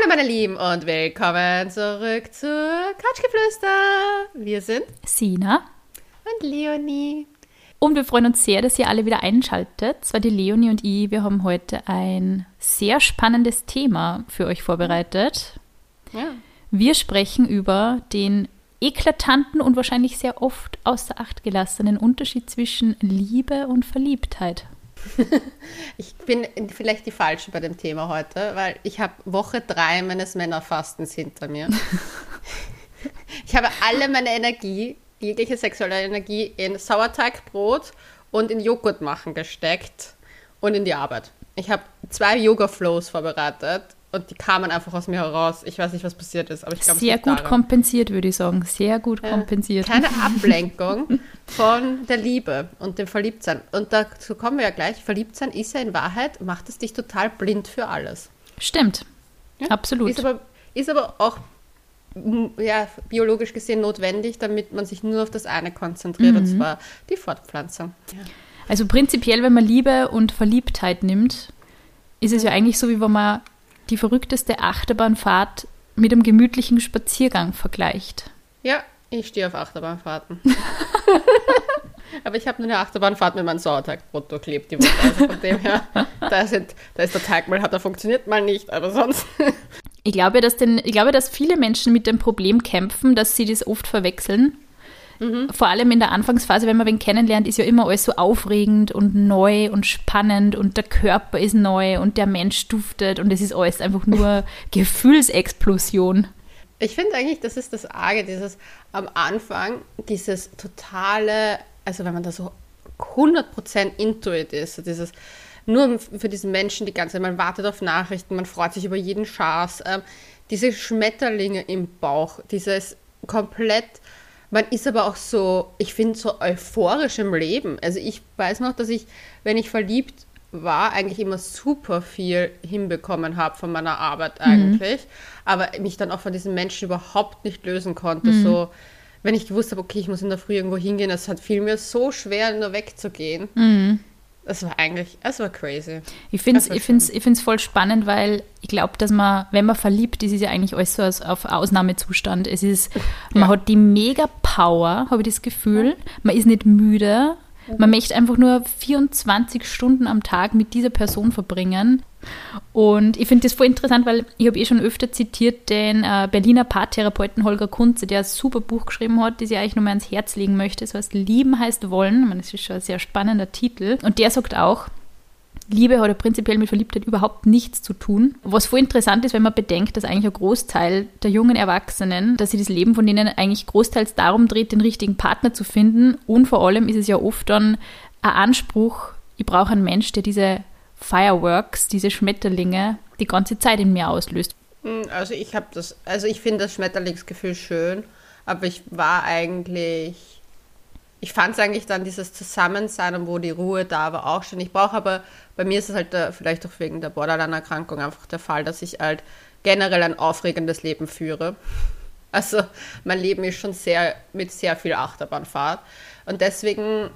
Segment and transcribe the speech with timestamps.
[0.00, 4.28] Hallo meine Lieben und willkommen zurück zu Couchgeflüster.
[4.34, 5.62] Wir sind Sina
[6.24, 7.26] und Leonie.
[7.78, 10.02] Und wir freuen uns sehr, dass ihr alle wieder einschaltet.
[10.04, 15.60] Zwar die Leonie und ich, wir haben heute ein sehr spannendes Thema für euch vorbereitet.
[16.12, 16.28] Ja.
[16.70, 18.48] Wir sprechen über den
[18.80, 24.64] eklatanten und wahrscheinlich sehr oft außer Acht gelassenen Unterschied zwischen Liebe und Verliebtheit.
[25.96, 30.34] Ich bin vielleicht die Falsche bei dem Thema heute, weil ich habe Woche drei meines
[30.34, 31.68] Männerfastens hinter mir.
[33.46, 37.92] ich habe alle meine Energie, jegliche sexuelle Energie in Sauerteigbrot
[38.30, 40.14] und in Joghurt machen gesteckt
[40.60, 41.30] und in die Arbeit.
[41.54, 45.62] Ich habe zwei Yoga-Flows vorbereitet und die kamen einfach aus mir heraus.
[45.64, 47.44] Ich weiß nicht, was passiert ist, aber ich glaube, Sehr gut daran.
[47.44, 48.62] kompensiert, würde ich sagen.
[48.64, 49.86] Sehr gut ja, kompensiert.
[49.86, 53.60] Keine Ablenkung von der Liebe und dem Verliebtsein.
[53.70, 54.96] Und dazu kommen wir ja gleich.
[54.96, 58.30] Verliebtsein ist ja in Wahrheit, macht es dich total blind für alles.
[58.58, 59.06] Stimmt.
[59.58, 59.68] Ja?
[59.68, 60.10] Absolut.
[60.10, 60.40] Ist aber,
[60.74, 61.38] ist aber auch
[62.58, 66.38] ja, biologisch gesehen notwendig, damit man sich nur auf das eine konzentriert, mhm.
[66.38, 67.94] und zwar die Fortpflanzung.
[68.12, 68.18] Ja.
[68.68, 71.52] Also prinzipiell, wenn man Liebe und Verliebtheit nimmt,
[72.20, 73.40] ist es ja eigentlich so, wie wenn man
[73.90, 78.30] die verrückteste Achterbahnfahrt mit einem gemütlichen Spaziergang vergleicht.
[78.62, 80.40] Ja, ich stehe auf Achterbahnfahrten.
[82.24, 85.02] Aber ich habe nur eine Achterbahnfahrt mit meinem Sauerteigbrot durchlebt die Woche.
[85.02, 85.86] Also von dem her,
[86.20, 89.26] da, sind, da ist der Teig mal, hat er funktioniert, mal nicht, aber sonst.
[90.02, 93.44] Ich glaube, dass den, ich glaube, dass viele Menschen mit dem Problem kämpfen, dass sie
[93.44, 94.56] das oft verwechseln.
[95.20, 95.50] Mhm.
[95.52, 98.90] Vor allem in der Anfangsphase, wenn man wen kennenlernt, ist ja immer alles so aufregend
[98.90, 103.42] und neu und spannend und der Körper ist neu und der Mensch duftet und es
[103.42, 106.26] ist alles einfach nur Gefühlsexplosion.
[106.78, 108.56] Ich finde eigentlich, das ist das Arge, dieses
[108.92, 112.50] am Anfang, dieses totale, also wenn man da so
[112.98, 115.12] 100% intuit ist, dieses
[115.66, 118.96] nur für diesen Menschen die ganze Zeit, man wartet auf Nachrichten, man freut sich über
[118.96, 120.00] jeden Schaß, äh,
[120.48, 123.84] diese Schmetterlinge im Bauch, dieses komplett
[124.50, 127.78] man ist aber auch so, ich finde, so euphorisch im Leben.
[127.82, 129.06] Also ich weiß noch, dass ich,
[129.44, 134.46] wenn ich verliebt war, eigentlich immer super viel hinbekommen habe von meiner Arbeit mhm.
[134.46, 135.08] eigentlich, mhm.
[135.44, 138.30] aber mich dann auch von diesen Menschen überhaupt nicht lösen konnte.
[138.30, 138.42] Mhm.
[138.42, 138.68] So,
[139.22, 141.60] wenn ich gewusst habe, okay, ich muss in der Früh irgendwo hingehen, es hat viel
[141.60, 143.48] mir so schwer, nur wegzugehen.
[143.54, 144.00] Mhm.
[144.44, 146.00] Das war eigentlich, es war crazy.
[146.30, 149.66] Ich finde es ich find's, ich find's voll spannend, weil ich glaube, dass man, wenn
[149.66, 152.46] man verliebt ist, ist ja eigentlich alles so auf Ausnahmezustand.
[152.46, 152.90] Es ist,
[153.34, 155.96] man hat die mega Power, habe ich das Gefühl.
[156.22, 157.36] Man ist nicht müde.
[157.78, 162.02] Man möchte einfach nur 24 Stunden am Tag mit dieser Person verbringen.
[162.72, 166.28] Und ich finde das voll interessant, weil ich habe eh schon öfter zitiert den äh,
[166.30, 170.10] Berliner Paartherapeuten Holger Kunze, der ein super Buch geschrieben hat, das ich eigentlich nochmal ans
[170.10, 170.84] Herz legen möchte.
[170.84, 172.22] Das heißt, Lieben heißt Wollen.
[172.22, 173.98] Ich meine, das ist schon ein sehr spannender Titel.
[174.02, 174.88] Und der sagt auch,
[175.70, 178.34] Liebe ja prinzipiell mit Verliebtheit überhaupt nichts zu tun.
[178.42, 182.50] Was voll interessant ist, wenn man bedenkt, dass eigentlich ein Großteil der jungen Erwachsenen, dass
[182.50, 186.18] sie das Leben von denen eigentlich großteils darum dreht, den richtigen Partner zu finden.
[186.26, 187.78] Und vor allem ist es ja oft dann
[188.22, 190.62] ein Anspruch, ich brauche einen Mensch, der diese
[190.96, 194.54] Fireworks, diese Schmetterlinge, die ganze Zeit in mir auslöst.
[194.82, 198.04] Hm, also ich habe das, also ich finde das Schmetterlingsgefühl schön,
[198.44, 200.39] aber ich war eigentlich,
[201.20, 204.60] ich fand es eigentlich dann dieses Zusammensein und wo die Ruhe da war auch schon.
[204.60, 205.22] Ich brauche aber,
[205.56, 208.80] bei mir ist es halt der, vielleicht auch wegen der Borderline-Erkrankung einfach der Fall, dass
[208.82, 209.22] ich halt
[209.62, 211.56] generell ein aufregendes Leben führe.
[212.32, 212.62] Also
[213.04, 215.80] mein Leben ist schon sehr mit sehr viel Achterbahnfahrt
[216.26, 217.10] und deswegen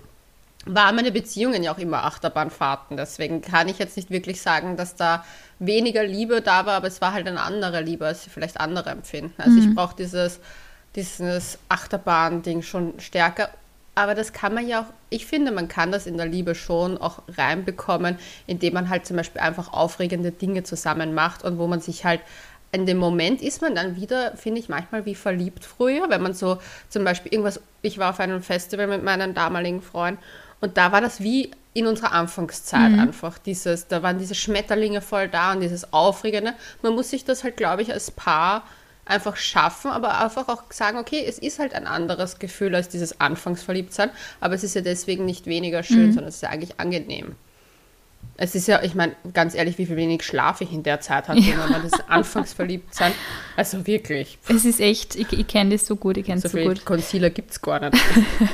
[0.66, 2.96] waren meine Beziehungen ja auch immer Achterbahnfahrten.
[2.96, 5.24] Deswegen kann ich jetzt nicht wirklich sagen, dass da
[5.58, 8.90] weniger Liebe da war, aber es war halt eine andere Liebe, als sie vielleicht andere
[8.90, 9.34] empfinden.
[9.38, 9.68] Also mhm.
[9.68, 10.40] ich brauche dieses,
[10.96, 13.50] dieses Achterbahn-Ding schon stärker.
[13.94, 16.98] Aber das kann man ja auch, ich finde, man kann das in der Liebe schon
[16.98, 21.80] auch reinbekommen, indem man halt zum Beispiel einfach aufregende Dinge zusammen macht und wo man
[21.80, 22.20] sich halt
[22.72, 26.34] in dem Moment ist man dann wieder, finde ich, manchmal wie verliebt früher, wenn man
[26.34, 30.18] so zum Beispiel irgendwas, ich war auf einem Festival mit meinem damaligen Freund
[30.60, 33.00] und da war das wie in unserer Anfangszeit mhm.
[33.00, 33.38] einfach.
[33.38, 36.54] Dieses, da waren diese Schmetterlinge voll da und dieses Aufregende.
[36.82, 38.64] Man muss sich das halt, glaube ich, als Paar
[39.06, 43.20] einfach schaffen, aber einfach auch sagen, okay, es ist halt ein anderes Gefühl als dieses
[43.20, 44.10] Anfangsverliebtsein,
[44.40, 46.12] aber es ist ja deswegen nicht weniger schön, mhm.
[46.12, 47.34] sondern es ist ja eigentlich angenehm.
[48.36, 51.28] Es ist ja, ich meine, ganz ehrlich, wie viel wenig Schlaf ich in der Zeit
[51.28, 51.52] hatte, ja.
[51.52, 53.12] wenn man das anfangsverliebt sein.
[53.56, 54.38] Also wirklich.
[54.48, 56.84] Es ist echt, ich, ich kenne das so gut, ich kenne so, so viel gut.
[56.84, 58.02] Concealer gibt es gar nicht.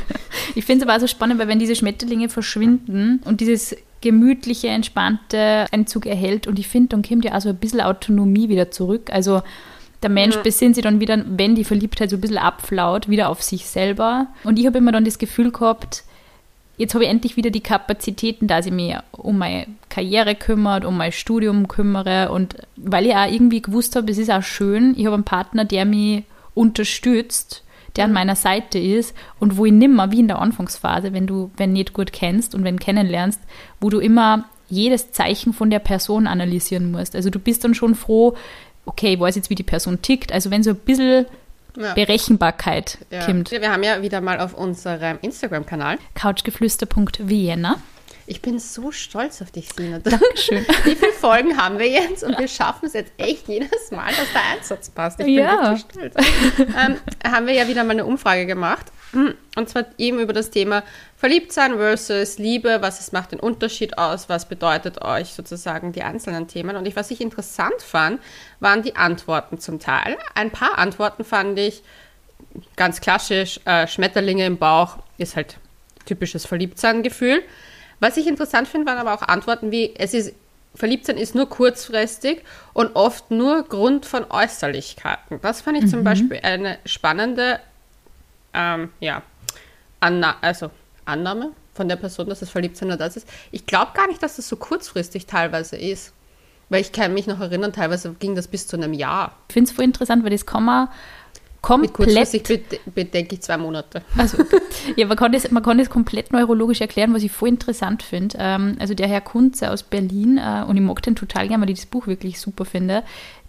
[0.55, 4.69] ich finde es aber auch so spannend, weil wenn diese Schmetterlinge verschwinden und dieses gemütliche,
[4.69, 8.70] entspannte Einzug erhält und ich finde, dann kommt ja auch so ein bisschen Autonomie wieder
[8.70, 9.11] zurück.
[9.11, 9.43] Also
[10.02, 10.43] der Mensch ja.
[10.43, 14.29] besinnt sich dann wieder, wenn die Verliebtheit so ein bisschen abflaut, wieder auf sich selber.
[14.44, 16.05] Und ich habe immer dann das Gefühl gehabt,
[16.79, 20.97] jetzt habe ich endlich wieder die Kapazitäten, dass ich mich um meine Karriere kümmert, um
[20.97, 25.05] mein Studium kümmere und weil ich auch irgendwie gewusst habe, es ist auch schön, ich
[25.05, 26.25] habe einen Partner, der mich
[26.55, 27.62] unterstützt,
[27.97, 31.50] der an meiner Seite ist und wo ich nimmer, wie in der Anfangsphase, wenn du,
[31.58, 33.41] wenn nicht gut kennst und wenn kennenlernst,
[33.81, 37.14] wo du immer jedes Zeichen von der Person analysieren musst.
[37.14, 38.37] Also du bist dann schon froh,
[38.90, 40.32] okay, ich weiß jetzt, wie die Person tickt.
[40.32, 41.26] Also wenn so ein bisschen
[41.76, 41.94] ja.
[41.94, 43.25] Berechenbarkeit ja.
[43.25, 43.50] kommt.
[43.50, 47.76] Wir haben ja wieder mal auf unserem Instagram-Kanal couchgeflüster.vienna
[48.30, 49.98] ich bin so stolz auf dich, Sina.
[50.04, 50.64] Dankeschön.
[50.84, 52.22] Wie viele Folgen haben wir jetzt?
[52.22, 55.18] Und wir schaffen es jetzt echt jedes Mal, dass der Einsatz passt.
[55.18, 55.76] Ich bin ja.
[55.76, 56.14] wirklich stolz.
[56.60, 56.96] Ähm,
[57.26, 58.86] haben wir ja wieder mal eine Umfrage gemacht.
[59.12, 60.84] Und zwar eben über das Thema
[61.16, 62.78] Verliebtsein versus Liebe.
[62.80, 64.28] Was es macht den Unterschied aus?
[64.28, 66.76] Was bedeutet euch sozusagen die einzelnen Themen?
[66.76, 68.20] Und ich, was ich interessant fand,
[68.60, 70.16] waren die Antworten zum Teil.
[70.36, 71.82] Ein paar Antworten fand ich
[72.76, 73.58] ganz klassisch.
[73.64, 75.56] Äh, Schmetterlinge im Bauch ist halt
[76.06, 77.42] typisches Verliebtsein-Gefühl.
[78.00, 80.35] Was ich interessant finde, waren aber auch Antworten wie, es ist,
[80.75, 82.43] Verliebtsein ist nur kurzfristig
[82.73, 85.41] und oft nur Grund von Äußerlichkeiten.
[85.43, 85.88] Das fand ich mhm.
[85.88, 87.61] zum Beispiel eine spannende,
[88.55, 89.23] ähm, ja,
[90.00, 90.70] Anna also
[91.05, 93.29] Annahme von der Person, dass das Verliebtsein nur das ist.
[93.52, 96.12] Ich glaube gar nicht, dass das so kurzfristig teilweise ist.
[96.70, 99.35] Weil ich kann mich noch erinnern, teilweise ging das bis zu einem Jahr.
[99.49, 100.88] Ich finde es voll interessant, weil das kann man
[101.62, 101.98] komplett.
[101.98, 104.02] Mit kurzfristig bedenke ich zwei Monate.
[104.16, 104.38] Also,
[104.96, 108.36] ja, man kann, das, man kann das komplett neurologisch erklären, was ich voll interessant finde.
[108.38, 111.70] Ähm, also der Herr Kunze aus Berlin, äh, und ich mag den total gerne, weil
[111.70, 113.02] ich das Buch wirklich super finde,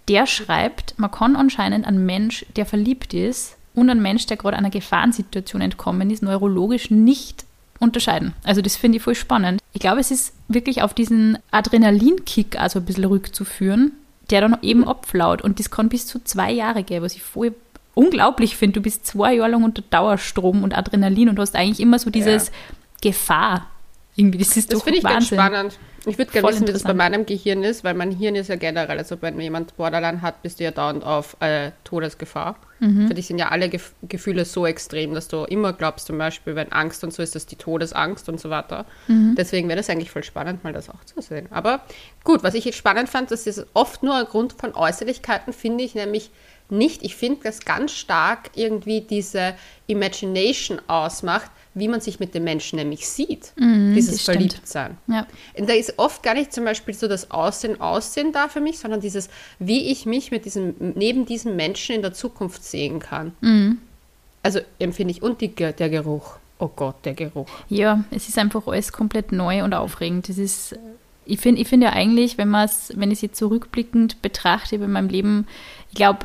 [0.07, 4.57] der schreibt, man kann anscheinend einen Mensch, der verliebt ist, und einen Mensch, der gerade
[4.57, 7.45] einer Gefahrensituation entkommen ist, neurologisch nicht
[7.79, 8.33] unterscheiden.
[8.43, 9.61] Also das finde ich voll spannend.
[9.73, 13.93] Ich glaube, es ist wirklich auf diesen Adrenalinkick also ein bisschen rückzuführen,
[14.29, 15.41] der dann eben abflaut.
[15.41, 17.53] Und das kann bis zu zwei Jahre gehen, was ich voll
[17.93, 18.75] unglaublich finde.
[18.75, 22.47] Du bist zwei Jahre lang unter Dauerstrom und Adrenalin und hast eigentlich immer so dieses
[22.47, 22.53] ja.
[23.01, 23.67] Gefahr.
[24.15, 25.37] Irgendwie, das ist das finde ich Wahnsinn.
[25.37, 25.79] ganz spannend.
[26.05, 28.55] Ich würde gerne wissen, wie das bei meinem Gehirn ist, weil mein Hirn ist ja
[28.55, 32.55] generell, also wenn jemand Borderline hat, bist du ja dauernd auf äh, Todesgefahr.
[32.79, 33.07] Mhm.
[33.07, 36.55] Für dich sind ja alle Gef Gefühle so extrem, dass du immer glaubst, zum Beispiel,
[36.55, 38.85] wenn Angst und so ist, das die Todesangst und so weiter.
[39.07, 39.35] Mhm.
[39.37, 41.45] Deswegen wäre das eigentlich voll spannend, mal das auch zu sehen.
[41.51, 41.81] Aber
[42.23, 45.83] gut, was ich jetzt spannend fand, das ist oft nur ein Grund von Äußerlichkeiten, finde
[45.83, 46.31] ich, nämlich
[46.71, 47.03] nicht.
[47.03, 49.55] Ich finde, dass ganz stark irgendwie diese
[49.87, 53.53] Imagination ausmacht, wie man sich mit dem Menschen nämlich sieht.
[53.55, 54.97] Mhm, dieses Verliebtsein.
[55.07, 55.25] Ja.
[55.55, 58.99] Da ist oft gar nicht zum Beispiel so das Aussehen, Aussehen da für mich, sondern
[58.99, 59.29] dieses,
[59.59, 63.33] wie ich mich mit diesem, neben diesem Menschen in der Zukunft sehen kann.
[63.41, 63.77] Mhm.
[64.43, 66.37] Also empfinde ich, und die, der Geruch.
[66.59, 67.47] Oh Gott, der Geruch.
[67.69, 70.29] Ja, es ist einfach alles komplett neu und aufregend.
[70.29, 70.75] Das ist,
[71.25, 74.77] ich finde ich find ja eigentlich, wenn man es, wenn ich es jetzt zurückblickend betrachte
[74.77, 75.47] bei meinem Leben,
[75.89, 76.19] ich glaube,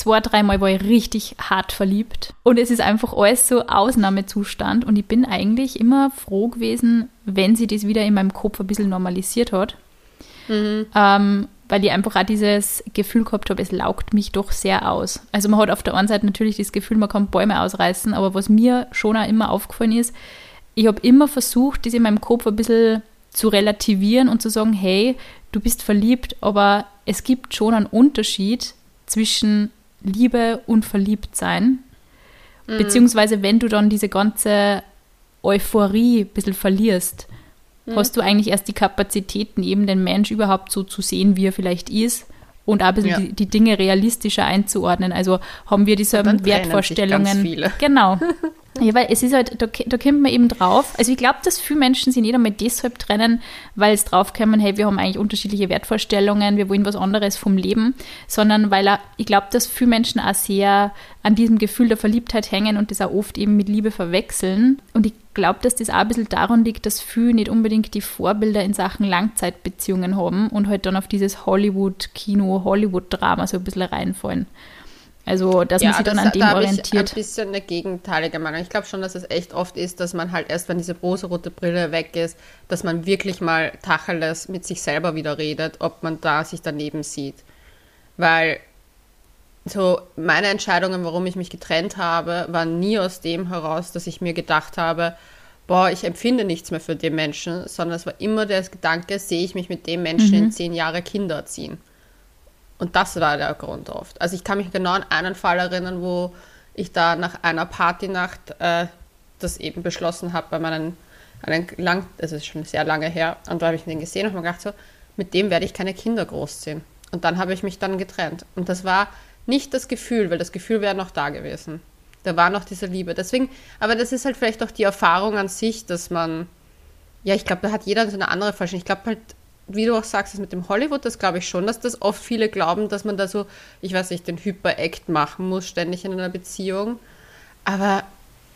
[0.00, 2.32] zwei, dreimal war ich richtig hart verliebt.
[2.42, 4.84] Und es ist einfach alles so Ausnahmezustand.
[4.84, 8.66] Und ich bin eigentlich immer froh gewesen, wenn sie das wieder in meinem Kopf ein
[8.66, 9.76] bisschen normalisiert hat.
[10.48, 10.86] Mhm.
[10.94, 15.20] Ähm, weil ich einfach auch dieses Gefühl gehabt habe, es laugt mich doch sehr aus.
[15.32, 18.34] Also man hat auf der einen Seite natürlich das Gefühl, man kann Bäume ausreißen, aber
[18.34, 20.14] was mir schon auch immer aufgefallen ist,
[20.74, 24.72] ich habe immer versucht, das in meinem Kopf ein bisschen zu relativieren und zu sagen,
[24.72, 25.16] hey,
[25.52, 28.74] du bist verliebt, aber es gibt schon einen Unterschied
[29.06, 29.70] zwischen
[30.02, 31.80] Liebe und Verliebtsein.
[32.66, 32.78] Mhm.
[32.78, 34.82] Beziehungsweise, wenn du dann diese ganze
[35.42, 37.28] Euphorie ein bisschen verlierst,
[37.86, 37.96] mhm.
[37.96, 41.52] hast du eigentlich erst die Kapazitäten, eben den Mensch überhaupt so zu sehen, wie er
[41.52, 42.26] vielleicht ist
[42.70, 43.18] und auch ein bisschen ja.
[43.18, 45.12] die, die, Dinge realistischer einzuordnen.
[45.12, 47.70] Also haben wir dieselben Wertvorstellungen.
[47.78, 48.18] Genau.
[48.80, 50.94] Ja, weil es ist halt, da, da kommt man eben drauf.
[50.96, 53.42] Also ich glaube, dass viele Menschen sich nicht einmal deshalb trennen,
[53.74, 57.94] weil es draufkommen, hey, wir haben eigentlich unterschiedliche Wertvorstellungen, wir wollen was anderes vom Leben,
[58.28, 62.52] sondern weil er, ich glaube, dass viele Menschen auch sehr an diesem Gefühl der Verliebtheit
[62.52, 64.80] hängen und das auch oft eben mit Liebe verwechseln.
[64.94, 68.00] Und ich glaube, dass das auch ein bisschen daran liegt, dass viele nicht unbedingt die
[68.00, 73.82] Vorbilder in Sachen Langzeitbeziehungen haben und halt dann auf dieses Hollywood-Kino, Hollywood-Drama so ein bisschen
[73.82, 74.46] reinfallen.
[75.26, 77.04] Also, dass ja, man sich dann an dem da orientiert.
[77.04, 78.62] Ich ein bisschen eine gegenteilige Meinung.
[78.62, 81.50] Ich glaube schon, dass es echt oft ist, dass man halt erst, wenn diese rosarote
[81.50, 82.36] Brille weg ist,
[82.68, 87.02] dass man wirklich mal Tacheles mit sich selber wieder redet, ob man da sich daneben
[87.02, 87.36] sieht.
[88.16, 88.60] Weil
[89.64, 94.20] so meine Entscheidungen, warum ich mich getrennt habe, waren nie aus dem heraus, dass ich
[94.20, 95.16] mir gedacht habe,
[95.66, 99.44] boah, ich empfinde nichts mehr für den Menschen, sondern es war immer der Gedanke, sehe
[99.44, 100.44] ich mich mit dem Menschen mhm.
[100.44, 101.78] in zehn Jahre Kinder erziehen.
[102.78, 104.20] Und das war der Grund oft.
[104.20, 106.34] Also ich kann mich genau an einen Fall erinnern, wo
[106.74, 108.86] ich da nach einer Partynacht äh,
[109.38, 110.96] das eben beschlossen habe bei meinen,
[111.42, 114.32] einen lang, das ist schon sehr lange her, und da habe ich den gesehen und
[114.32, 114.72] habe mir gedacht, so,
[115.16, 116.82] mit dem werde ich keine Kinder großziehen.
[117.12, 118.46] Und dann habe ich mich dann getrennt.
[118.54, 119.08] Und das war
[119.50, 121.82] nicht das Gefühl, weil das Gefühl wäre noch da gewesen.
[122.22, 123.14] da war noch diese Liebe.
[123.14, 126.46] Deswegen, aber das ist halt vielleicht auch die Erfahrung an sich, dass man,
[127.24, 128.80] ja, ich glaube, da hat jeder so eine andere Vorstellung.
[128.80, 129.18] Ich glaube halt,
[129.68, 132.22] wie du auch sagst, das mit dem Hollywood, das glaube ich schon, dass das oft
[132.22, 133.46] viele glauben, dass man da so,
[133.80, 136.98] ich weiß nicht, den Hyper-Act machen muss, ständig in einer Beziehung.
[137.64, 138.04] Aber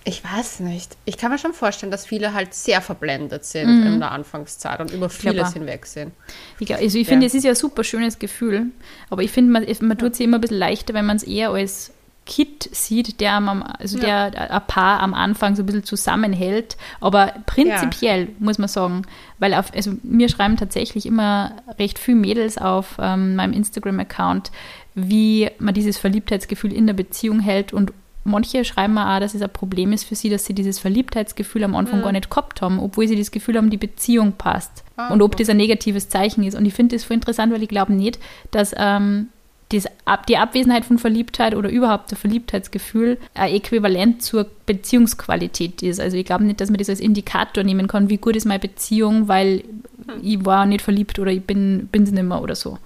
[0.06, 0.96] ich weiß nicht.
[1.06, 3.87] Ich kann mir schon vorstellen, dass viele halt sehr verblendet sind mhm.
[3.87, 6.12] in der Anfangszeit und über vieles hinwegsehen.
[6.58, 7.11] Ich, glaub, also ich ja.
[7.11, 8.66] finde, es ist ja ein super schönes Gefühl,
[9.08, 11.50] aber ich finde, man, man tut es immer ein bisschen leichter, wenn man es eher
[11.50, 11.92] als
[12.26, 14.30] Kit sieht, der, am, also ja.
[14.30, 16.76] der ein Paar am Anfang so ein bisschen zusammenhält.
[17.00, 18.28] Aber prinzipiell ja.
[18.38, 19.02] muss man sagen,
[19.38, 24.52] weil auf, also mir schreiben tatsächlich immer recht viele Mädels auf ähm, meinem Instagram-Account,
[24.94, 27.92] wie man dieses Verliebtheitsgefühl in der Beziehung hält und
[28.25, 31.64] manche schreiben mir auch, dass es ein Problem ist für sie, dass sie dieses Verliebtheitsgefühl
[31.64, 32.04] am Anfang mhm.
[32.04, 34.83] gar nicht gehabt haben, obwohl sie das Gefühl haben, die Beziehung passt.
[34.97, 36.54] Ah, und ob das ein negatives Zeichen ist.
[36.54, 38.19] Und ich finde das voll interessant, weil ich glaube nicht,
[38.50, 39.28] dass ähm,
[39.71, 39.87] das,
[40.28, 46.00] die Abwesenheit von Verliebtheit oder überhaupt das Verliebtheitsgefühl ein Äquivalent zur Beziehungsqualität ist.
[46.00, 48.61] Also ich glaube nicht, dass man das als Indikator nehmen kann, wie gut ist meine
[48.61, 50.21] Beziehung, weil mhm.
[50.23, 52.78] ich war nicht verliebt oder ich bin es nicht mehr oder so.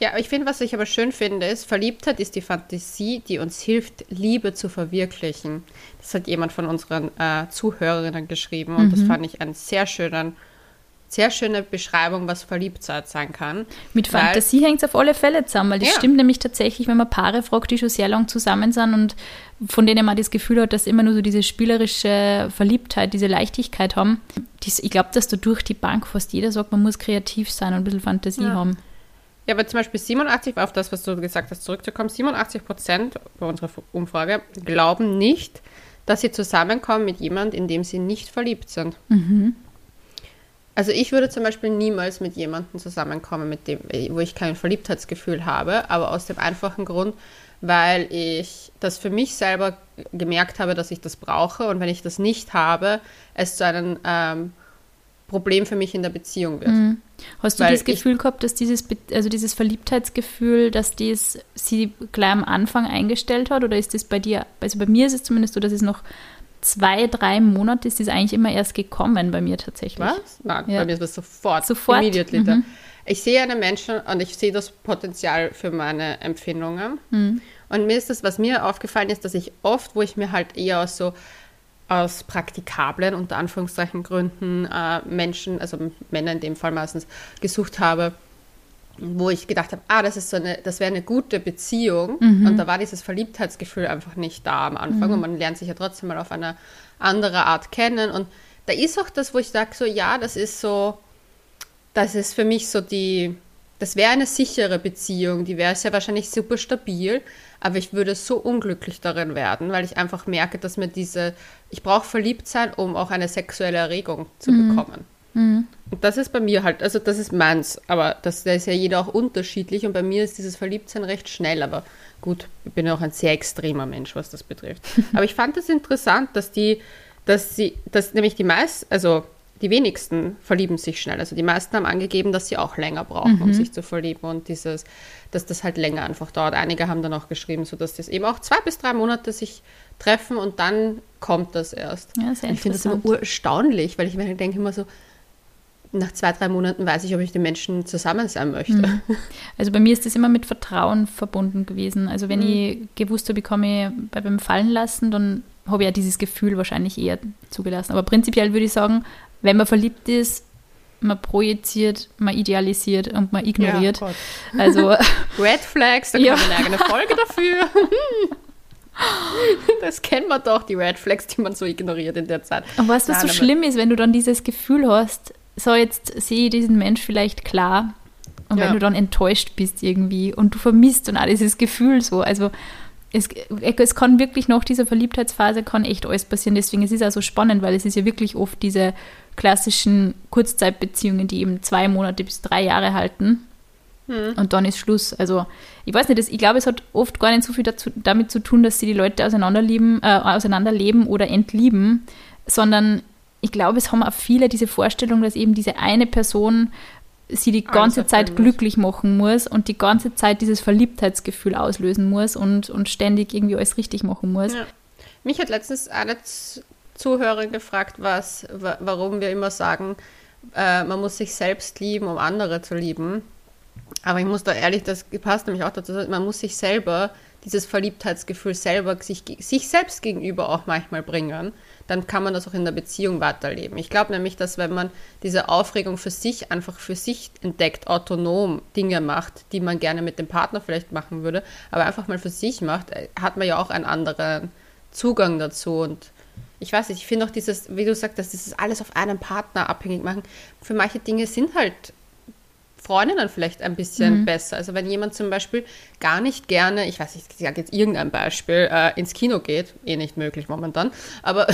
[0.00, 3.60] Ja, ich finde, was ich aber schön finde, ist, Verliebtheit ist die Fantasie, die uns
[3.60, 5.62] hilft, Liebe zu verwirklichen.
[6.00, 8.90] Das hat jemand von unseren äh, Zuhörerinnen geschrieben und mhm.
[8.90, 10.34] das fand ich einen sehr schönen,
[11.06, 13.66] sehr schöne Beschreibung, was Verliebtheit sein kann.
[13.92, 15.94] Mit Fantasie hängt es auf alle Fälle zusammen, weil das ja.
[15.94, 19.14] stimmt nämlich tatsächlich, wenn man Paare fragt, die schon sehr lang zusammen sind und
[19.68, 23.94] von denen man das Gefühl hat, dass immer nur so diese spielerische Verliebtheit, diese Leichtigkeit
[23.94, 24.20] haben.
[24.64, 27.68] Dies, ich glaube, dass da durch die Bank fast jeder sagt, man muss kreativ sein
[27.68, 28.50] und ein bisschen Fantasie ja.
[28.54, 28.76] haben.
[29.46, 33.46] Ja, aber zum Beispiel 87, auf das, was du gesagt hast, zurückzukommen, 87 Prozent bei
[33.46, 35.60] unserer Umfrage glauben nicht,
[36.06, 38.96] dass sie zusammenkommen mit jemandem, in dem sie nicht verliebt sind.
[39.08, 39.54] Mhm.
[40.74, 45.44] Also ich würde zum Beispiel niemals mit jemandem zusammenkommen, mit dem, wo ich kein Verliebtheitsgefühl
[45.44, 47.14] habe, aber aus dem einfachen Grund,
[47.60, 49.76] weil ich das für mich selber
[50.12, 53.00] gemerkt habe, dass ich das brauche und wenn ich das nicht habe,
[53.34, 54.52] es zu einem ähm,
[55.28, 56.70] Problem für mich in der Beziehung wird.
[56.70, 56.98] Mhm.
[57.38, 62.32] Hast du Weil das Gefühl gehabt, dass dieses, also dieses Verliebtheitsgefühl, dass das sie gleich
[62.32, 63.64] am Anfang eingestellt hat?
[63.64, 66.02] Oder ist das bei dir, also bei mir ist es zumindest so, dass es noch
[66.60, 69.98] zwei, drei Monate ist das eigentlich immer erst gekommen bei mir tatsächlich.
[69.98, 70.40] Was?
[70.42, 70.80] Nein, ja.
[70.80, 71.66] bei mir ist es sofort.
[71.66, 71.98] Sofort.
[71.98, 72.64] Immediately mhm.
[73.06, 76.98] Ich sehe einen Menschen und ich sehe das Potenzial für meine Empfindungen.
[77.10, 77.42] Mhm.
[77.68, 80.56] Und mir ist das, was mir aufgefallen ist, dass ich oft, wo ich mir halt
[80.56, 81.12] eher so
[81.88, 87.06] aus praktikablen, unter Anführungszeichen Gründen, äh, Menschen, also Männer in dem Fall meistens,
[87.40, 88.12] gesucht habe,
[88.98, 92.18] wo ich gedacht habe, ah, das ist so eine, das wäre eine gute Beziehung.
[92.20, 92.46] Mhm.
[92.46, 95.08] Und da war dieses Verliebtheitsgefühl einfach nicht da am Anfang.
[95.08, 95.14] Mhm.
[95.14, 96.56] Und man lernt sich ja trotzdem mal auf eine
[96.98, 98.10] andere Art kennen.
[98.10, 98.28] Und
[98.66, 100.98] da ist auch das, wo ich sage, so ja, das ist so,
[101.92, 103.36] das ist für mich so die,
[103.78, 107.20] das wäre eine sichere Beziehung, die wäre sehr wahrscheinlich super stabil,
[107.64, 111.32] aber ich würde so unglücklich darin werden, weil ich einfach merke, dass mir diese,
[111.70, 114.68] ich brauche verliebt sein, um auch eine sexuelle Erregung zu mhm.
[114.68, 115.04] bekommen.
[115.32, 115.66] Mhm.
[115.90, 118.74] Und das ist bei mir halt, also das ist meins, aber das, da ist ja
[118.74, 121.84] jeder auch unterschiedlich und bei mir ist dieses Verliebtsein recht schnell, aber
[122.20, 124.82] gut, ich bin ja auch ein sehr extremer Mensch, was das betrifft.
[125.14, 126.82] aber ich fand es das interessant, dass die,
[127.24, 129.24] dass sie, dass nämlich die meisten, also
[129.62, 131.20] die wenigsten verlieben sich schnell.
[131.20, 133.42] Also die meisten haben angegeben, dass sie auch länger brauchen, mhm.
[133.42, 134.84] um sich zu verlieben und dieses,
[135.30, 136.54] dass das halt länger einfach dauert.
[136.54, 139.62] Einige haben dann auch geschrieben, so dass das eben auch zwei bis drei Monate sich
[139.98, 142.12] treffen und dann kommt das erst.
[142.16, 144.86] Ja, ich finde das immer erstaunlich, weil ich mir denke immer so,
[145.94, 148.74] nach zwei, drei Monaten weiß ich, ob ich den Menschen zusammen sein möchte.
[148.74, 149.00] Mhm.
[149.56, 152.08] Also bei mir ist das immer mit Vertrauen verbunden gewesen.
[152.08, 152.46] Also wenn mhm.
[152.46, 156.98] ich gewusst habe, ich komme beim Fallen lassen, dann habe ich ja dieses Gefühl wahrscheinlich
[156.98, 157.18] eher
[157.50, 157.92] zugelassen.
[157.92, 159.04] Aber prinzipiell würde ich sagen,
[159.44, 160.44] wenn man verliebt ist,
[161.00, 164.00] man projiziert, man idealisiert und man ignoriert.
[164.00, 164.08] Ja,
[164.58, 164.88] also
[165.38, 166.34] Red Flags, da ja.
[166.34, 167.68] kommt eine eigene Folge dafür.
[169.80, 172.62] Das kennen wir doch, die Red Flags, die man so ignoriert in der Zeit.
[172.76, 176.22] Und weißt du, was so schlimm ist, wenn du dann dieses Gefühl hast, so jetzt
[176.22, 177.94] sehe ich diesen Mensch vielleicht klar
[178.48, 178.66] und ja.
[178.66, 182.52] wenn du dann enttäuscht bist irgendwie und du vermisst und all dieses Gefühl so, also
[183.12, 183.28] es,
[183.60, 186.56] es kann wirklich nach dieser Verliebtheitsphase kann echt alles passieren.
[186.56, 188.92] Deswegen ist es auch so spannend, weil es ist ja wirklich oft diese
[189.36, 193.46] klassischen Kurzzeitbeziehungen, die eben zwei Monate bis drei Jahre halten.
[194.06, 194.34] Hm.
[194.36, 195.14] Und dann ist Schluss.
[195.14, 195.46] Also,
[195.84, 198.30] ich weiß nicht, das, ich glaube, es hat oft gar nicht so viel dazu, damit
[198.30, 202.06] zu tun, dass sie die Leute auseinanderlieben, äh, auseinanderleben oder entlieben,
[202.46, 203.02] sondern
[203.40, 206.72] ich glaube, es haben auch viele diese Vorstellung, dass eben diese eine Person
[207.28, 212.08] sie die ganze Alles Zeit glücklich machen muss und die ganze Zeit dieses Verliebtheitsgefühl auslösen
[212.08, 214.52] muss und, und ständig irgendwie alles richtig machen muss.
[214.52, 214.66] Ja.
[215.24, 216.16] Mich hat letztens eine
[216.94, 219.96] Zuhörerin gefragt, was, warum wir immer sagen,
[220.54, 223.22] äh, man muss sich selbst lieben, um andere zu lieben.
[224.02, 227.10] Aber ich muss da ehrlich, das passt nämlich auch dazu, man muss sich selber
[227.44, 231.52] dieses Verliebtheitsgefühl selber sich, sich selbst gegenüber auch manchmal bringen,
[231.86, 233.76] dann kann man das auch in der Beziehung weiterleben.
[233.76, 234.90] Ich glaube nämlich, dass wenn man
[235.22, 240.18] diese Aufregung für sich einfach für sich entdeckt, autonom Dinge macht, die man gerne mit
[240.18, 243.58] dem Partner vielleicht machen würde, aber einfach mal für sich macht, äh, hat man ja
[243.58, 244.50] auch einen anderen
[244.90, 246.12] Zugang dazu und
[246.64, 249.18] ich weiß nicht, ich finde auch dieses, wie du sagst, dass dieses alles auf einen
[249.18, 250.22] Partner abhängig machen,
[250.62, 251.74] für manche Dinge sind halt
[252.82, 254.24] Freundinnen vielleicht ein bisschen mhm.
[254.24, 254.56] besser.
[254.56, 255.64] Also wenn jemand zum Beispiel
[256.00, 259.74] gar nicht gerne, ich weiß nicht, ich sage jetzt irgendein Beispiel, äh, ins Kino geht,
[259.84, 260.90] eh nicht möglich momentan,
[261.22, 261.46] aber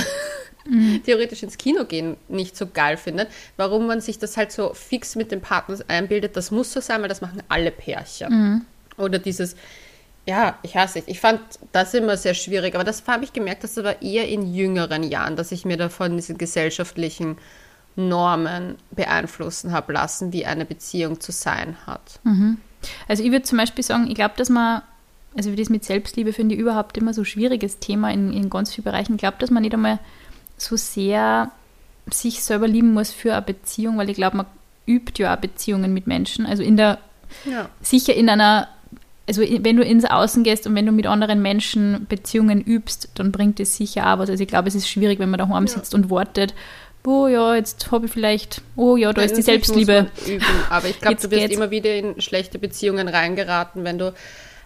[0.65, 1.01] mhm.
[1.05, 3.27] theoretisch ins Kino gehen nicht so geil findet,
[3.57, 7.01] warum man sich das halt so fix mit dem Partner einbildet, das muss so sein,
[7.01, 8.29] weil das machen alle Pärchen.
[8.29, 8.65] Mhm.
[8.97, 9.55] Oder dieses,
[10.25, 11.07] ja, ich hasse es.
[11.07, 14.53] Ich fand das immer sehr schwierig, aber das habe ich gemerkt, das war eher in
[14.53, 17.37] jüngeren Jahren, dass ich mir davon diesen gesellschaftlichen
[17.95, 22.19] Normen beeinflussen habe lassen, wie eine Beziehung zu sein hat.
[22.23, 22.57] Mhm.
[23.07, 24.81] Also ich würde zum Beispiel sagen, ich glaube, dass man,
[25.35, 28.49] also wie das mit Selbstliebe finde ich überhaupt immer so ein schwieriges Thema in, in
[28.49, 29.15] ganz vielen Bereichen.
[29.15, 29.99] Ich glaube, dass man nicht einmal
[30.57, 31.51] so sehr
[32.09, 34.45] sich selber lieben muss für eine Beziehung, weil ich glaube, man
[34.87, 36.45] übt ja auch Beziehungen mit Menschen.
[36.45, 36.97] Also in der,
[37.45, 37.69] ja.
[37.81, 38.67] sicher in einer,
[39.27, 43.31] also wenn du ins Außen gehst und wenn du mit anderen Menschen Beziehungen übst, dann
[43.31, 44.29] bringt es sicher auch was.
[44.29, 45.71] Also ich glaube, es ist schwierig, wenn man daheim ja.
[45.71, 46.53] sitzt und wartet,
[47.05, 50.07] oh ja, jetzt habe ich vielleicht, oh ja, da ja, ist die Selbstliebe.
[50.27, 50.45] Üben.
[50.69, 51.55] Aber ich glaube, du wirst geht's.
[51.55, 54.13] immer wieder in schlechte Beziehungen reingeraten, wenn du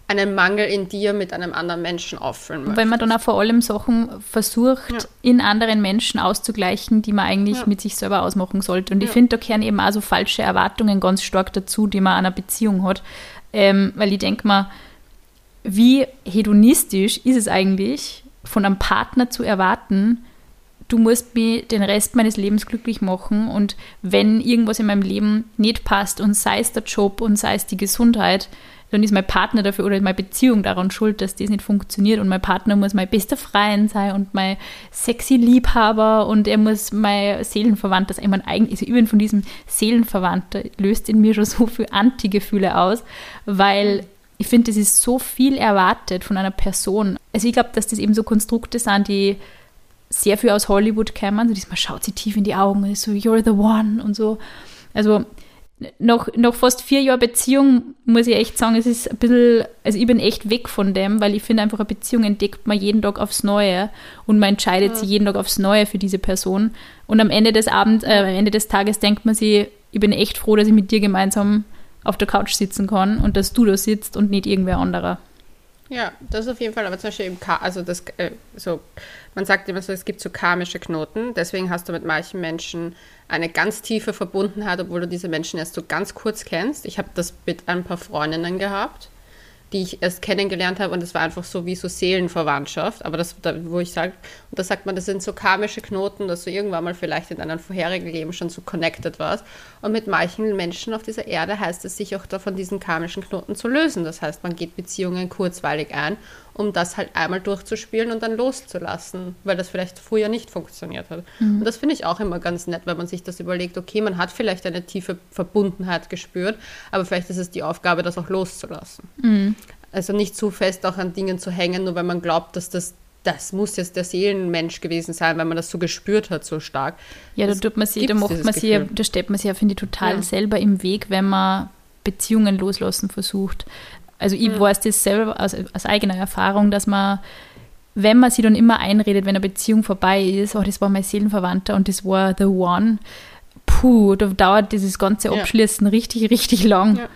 [0.08, 2.78] einen Mangel in dir mit einem anderen Menschen auffüllen möchtest.
[2.78, 5.00] Weil man dann auch vor allem Sachen versucht, ja.
[5.24, 7.64] in anderen Menschen auszugleichen, die man eigentlich ja.
[7.66, 8.94] mit sich selber ausmachen sollte.
[8.94, 12.14] Und ich finde, da kehren eben auch so falsche Erwartungen ganz stark dazu, die man
[12.14, 13.02] an einer Beziehung hat.
[13.52, 14.70] Ähm, weil ich denke mal,
[15.64, 20.24] wie hedonistisch ist es eigentlich, von einem Partner zu erwarten,
[20.88, 25.46] du musst mich den Rest meines Lebens glücklich machen und wenn irgendwas in meinem Leben
[25.58, 28.50] nicht passt und sei es der Job und sei es die Gesundheit,
[28.96, 32.28] dann ist mein Partner dafür oder meine Beziehung daran schuld, dass das nicht funktioniert und
[32.28, 34.58] mein Partner muss mein bester Freund sein und mein
[34.92, 38.26] sexy Liebhaber und er muss mein Seelenverwandter sein.
[38.26, 42.78] Ich meine, eigentlich, also übrigens von diesem Seelenverwandter löst in mir schon so viel Anti-Gefühle
[42.78, 43.04] aus,
[43.46, 44.06] weil
[44.38, 47.18] ich finde, das ist so viel erwartet von einer Person.
[47.34, 49.38] Also ich glaube, dass das eben so Konstrukte sind, die
[50.10, 51.50] sehr viel aus Hollywood kämen.
[51.50, 54.38] Also man schaut sie tief in die Augen so, you're the one und so.
[54.94, 55.26] Also
[56.00, 59.98] nach, nach fast vier Jahren Beziehung muss ich echt sagen, es ist ein bisschen, also
[60.00, 63.02] ich bin echt weg von dem, weil ich finde einfach, eine Beziehung entdeckt man jeden
[63.02, 63.90] Tag aufs Neue
[64.26, 64.96] und man entscheidet ja.
[64.96, 66.72] sich jeden Tag aufs Neue für diese Person.
[67.08, 70.14] Und am Ende des Abends, äh, am Ende des Tages denkt man sich, ich bin
[70.14, 71.66] echt froh, dass ich mit dir gemeinsam
[72.06, 75.20] auf der Couch sitzen kann und dass du da sitzt und nicht irgendwer anderer.
[75.90, 78.80] Ja, das auf jeden Fall, aber zum Beispiel im Ka also das, äh, so,
[79.36, 82.96] man sagt immer so, es gibt so karmische Knoten, deswegen hast du mit manchen Menschen
[83.28, 86.86] eine ganz tiefe Verbundenheit, obwohl du diese Menschen erst so ganz kurz kennst.
[86.86, 89.10] Ich habe das mit ein paar Freundinnen gehabt
[89.74, 93.04] die ich erst kennengelernt habe und es war einfach so wie so Seelenverwandtschaft.
[93.04, 94.14] Aber das, da, wo ich sage,
[94.52, 97.42] und da sagt man, das sind so karmische Knoten, dass du irgendwann mal vielleicht in
[97.42, 99.44] einem vorherigen Leben schon so connected warst.
[99.82, 103.56] Und mit manchen Menschen auf dieser Erde heißt es, sich auch davon diesen karmischen Knoten
[103.56, 104.04] zu lösen.
[104.04, 106.16] Das heißt, man geht Beziehungen kurzweilig ein
[106.56, 111.24] um das halt einmal durchzuspielen und dann loszulassen, weil das vielleicht früher nicht funktioniert hat.
[111.40, 111.60] Mhm.
[111.60, 114.18] Und das finde ich auch immer ganz nett, wenn man sich das überlegt, okay, man
[114.18, 116.58] hat vielleicht eine tiefe Verbundenheit gespürt,
[116.92, 119.04] aber vielleicht ist es die Aufgabe, das auch loszulassen.
[119.22, 119.56] Mhm.
[119.92, 122.94] Also nicht zu fest auch an Dingen zu hängen, nur weil man glaubt, dass das
[123.24, 126.94] das muss jetzt der Seelenmensch gewesen sein, weil man das so gespürt hat, so stark.
[127.36, 129.72] Ja, da tut man sich, da macht man sich, da steht man sich ja, finde
[129.72, 130.22] ich, total ja.
[130.22, 131.70] selber im Weg, wenn man
[132.04, 133.66] Beziehungen loslassen versucht.
[134.20, 134.60] Also ich mhm.
[134.60, 137.20] weiß das selber aus, aus eigener Erfahrung, dass man,
[137.96, 141.04] wenn man sich dann immer einredet, wenn eine Beziehung vorbei ist, oh, das war mein
[141.04, 143.00] Seelenverwandter und das war the one,
[143.66, 145.92] puh, da dauert dieses ganze Abschließen ja.
[145.92, 146.98] richtig, richtig lang.
[146.98, 147.08] Ja.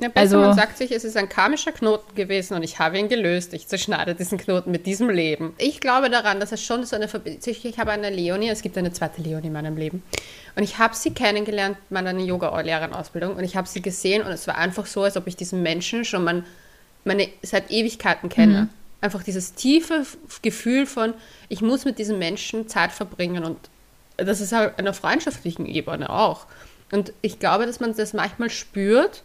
[0.00, 3.08] Ja, also, man sagt sich, es ist ein karmischer Knoten gewesen und ich habe ihn
[3.08, 3.54] gelöst.
[3.54, 5.54] Ich zerschneide diesen Knoten mit diesem Leben.
[5.56, 8.76] Ich glaube daran, dass es schon so eine Verbindung Ich habe eine Leonie, es gibt
[8.76, 10.02] eine zweite Leonie in meinem Leben.
[10.56, 13.36] Und ich habe sie kennengelernt, meine Yoga-Lehrerin-Ausbildung.
[13.36, 16.04] Und ich habe sie gesehen und es war einfach so, als ob ich diesen Menschen
[16.04, 16.44] schon mein,
[17.04, 18.62] meine, seit Ewigkeiten kenne.
[18.62, 18.68] Mhm.
[19.00, 20.04] Einfach dieses tiefe
[20.42, 21.14] Gefühl von,
[21.48, 23.44] ich muss mit diesem Menschen Zeit verbringen.
[23.44, 23.58] Und
[24.16, 26.46] das ist halt einer freundschaftlichen Ebene auch.
[26.90, 29.22] Und ich glaube, dass man das manchmal spürt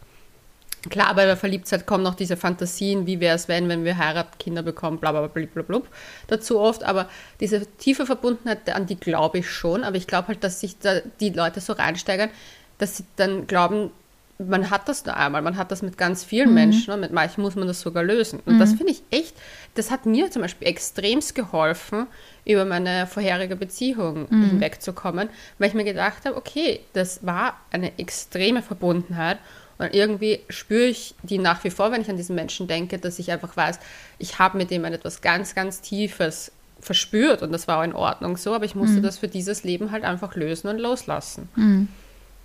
[0.89, 4.37] Klar, bei der Verliebtheit kommen noch diese Fantasien, wie wäre es, wenn, wenn wir heiraten,
[4.39, 5.81] Kinder bekommen, bla bla bla bla bla
[6.27, 6.83] dazu oft.
[6.83, 7.09] Aber
[7.41, 9.83] diese tiefe Verbundenheit, an die glaube ich schon.
[9.83, 12.29] Aber ich glaube halt, dass sich da die Leute so reinsteigern,
[12.77, 13.91] dass sie dann glauben,
[14.39, 16.55] man hat das nur einmal, man hat das mit ganz vielen mhm.
[16.55, 18.39] Menschen und mit manchen muss man das sogar lösen.
[18.45, 18.59] Und mhm.
[18.59, 19.35] das finde ich echt,
[19.75, 22.07] das hat mir zum Beispiel extremst geholfen,
[22.45, 24.49] über meine vorherige Beziehung mhm.
[24.49, 29.39] hinwegzukommen, weil ich mir gedacht habe, okay, das war eine extreme Verbundenheit
[29.79, 33.17] Weil irgendwie spüre ich die nach wie vor, wenn ich an diesen Menschen denke, dass
[33.17, 33.79] ich einfach weiß,
[34.19, 38.37] ich habe mit dem etwas ganz, ganz Tiefes verspürt und das war auch in Ordnung
[38.37, 39.03] so, aber ich musste mhm.
[39.03, 41.49] das für dieses Leben halt einfach lösen und loslassen.
[41.55, 41.87] Mhm.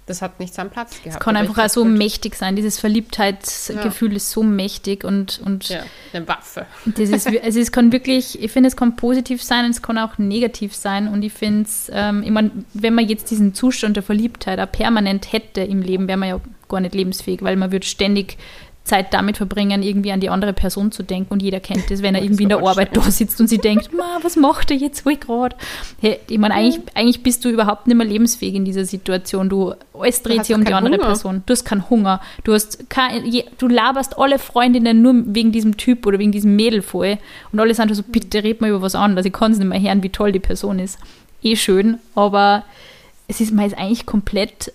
[0.06, 1.16] Das hat nicht seinen Platz gehabt.
[1.16, 2.56] Es kann einfach auch so mächtig sein.
[2.56, 4.16] Dieses Verliebtheitsgefühl ja.
[4.16, 6.66] ist so mächtig und, und ja, eine Waffe.
[6.84, 9.96] Das ist, also es kann wirklich, ich finde, es kann positiv sein und es kann
[9.96, 11.08] auch negativ sein.
[11.08, 14.70] Und ich finde es, ähm, ich mein, wenn man jetzt diesen Zustand der Verliebtheit auch
[14.70, 18.36] permanent hätte im Leben, wäre man ja gar nicht lebensfähig, weil man würde ständig
[18.84, 21.32] Zeit damit verbringen, irgendwie an die andere Person zu denken.
[21.32, 23.94] Und jeder kennt das, wenn er irgendwie in der Arbeit da sitzt und sie denkt,
[23.94, 25.56] Ma, was macht er jetzt wohl gerade?
[26.02, 29.48] Hey, ich meine, eigentlich, eigentlich bist du überhaupt nicht mehr lebensfähig in dieser Situation.
[29.48, 31.06] Du, alles dreht sich um die andere Hunger.
[31.06, 31.42] Person.
[31.46, 32.20] Du hast keinen Hunger.
[32.44, 33.24] Du, hast kein,
[33.56, 37.16] du laberst alle Freundinnen nur wegen diesem Typ oder wegen diesem Mädel voll.
[37.52, 39.24] Und alle sind so, bitte red mal über was anderes.
[39.24, 40.98] Ich kann es nicht mehr hören, wie toll die Person ist.
[41.42, 42.64] Eh schön, aber
[43.28, 44.72] es ist, man ist eigentlich komplett,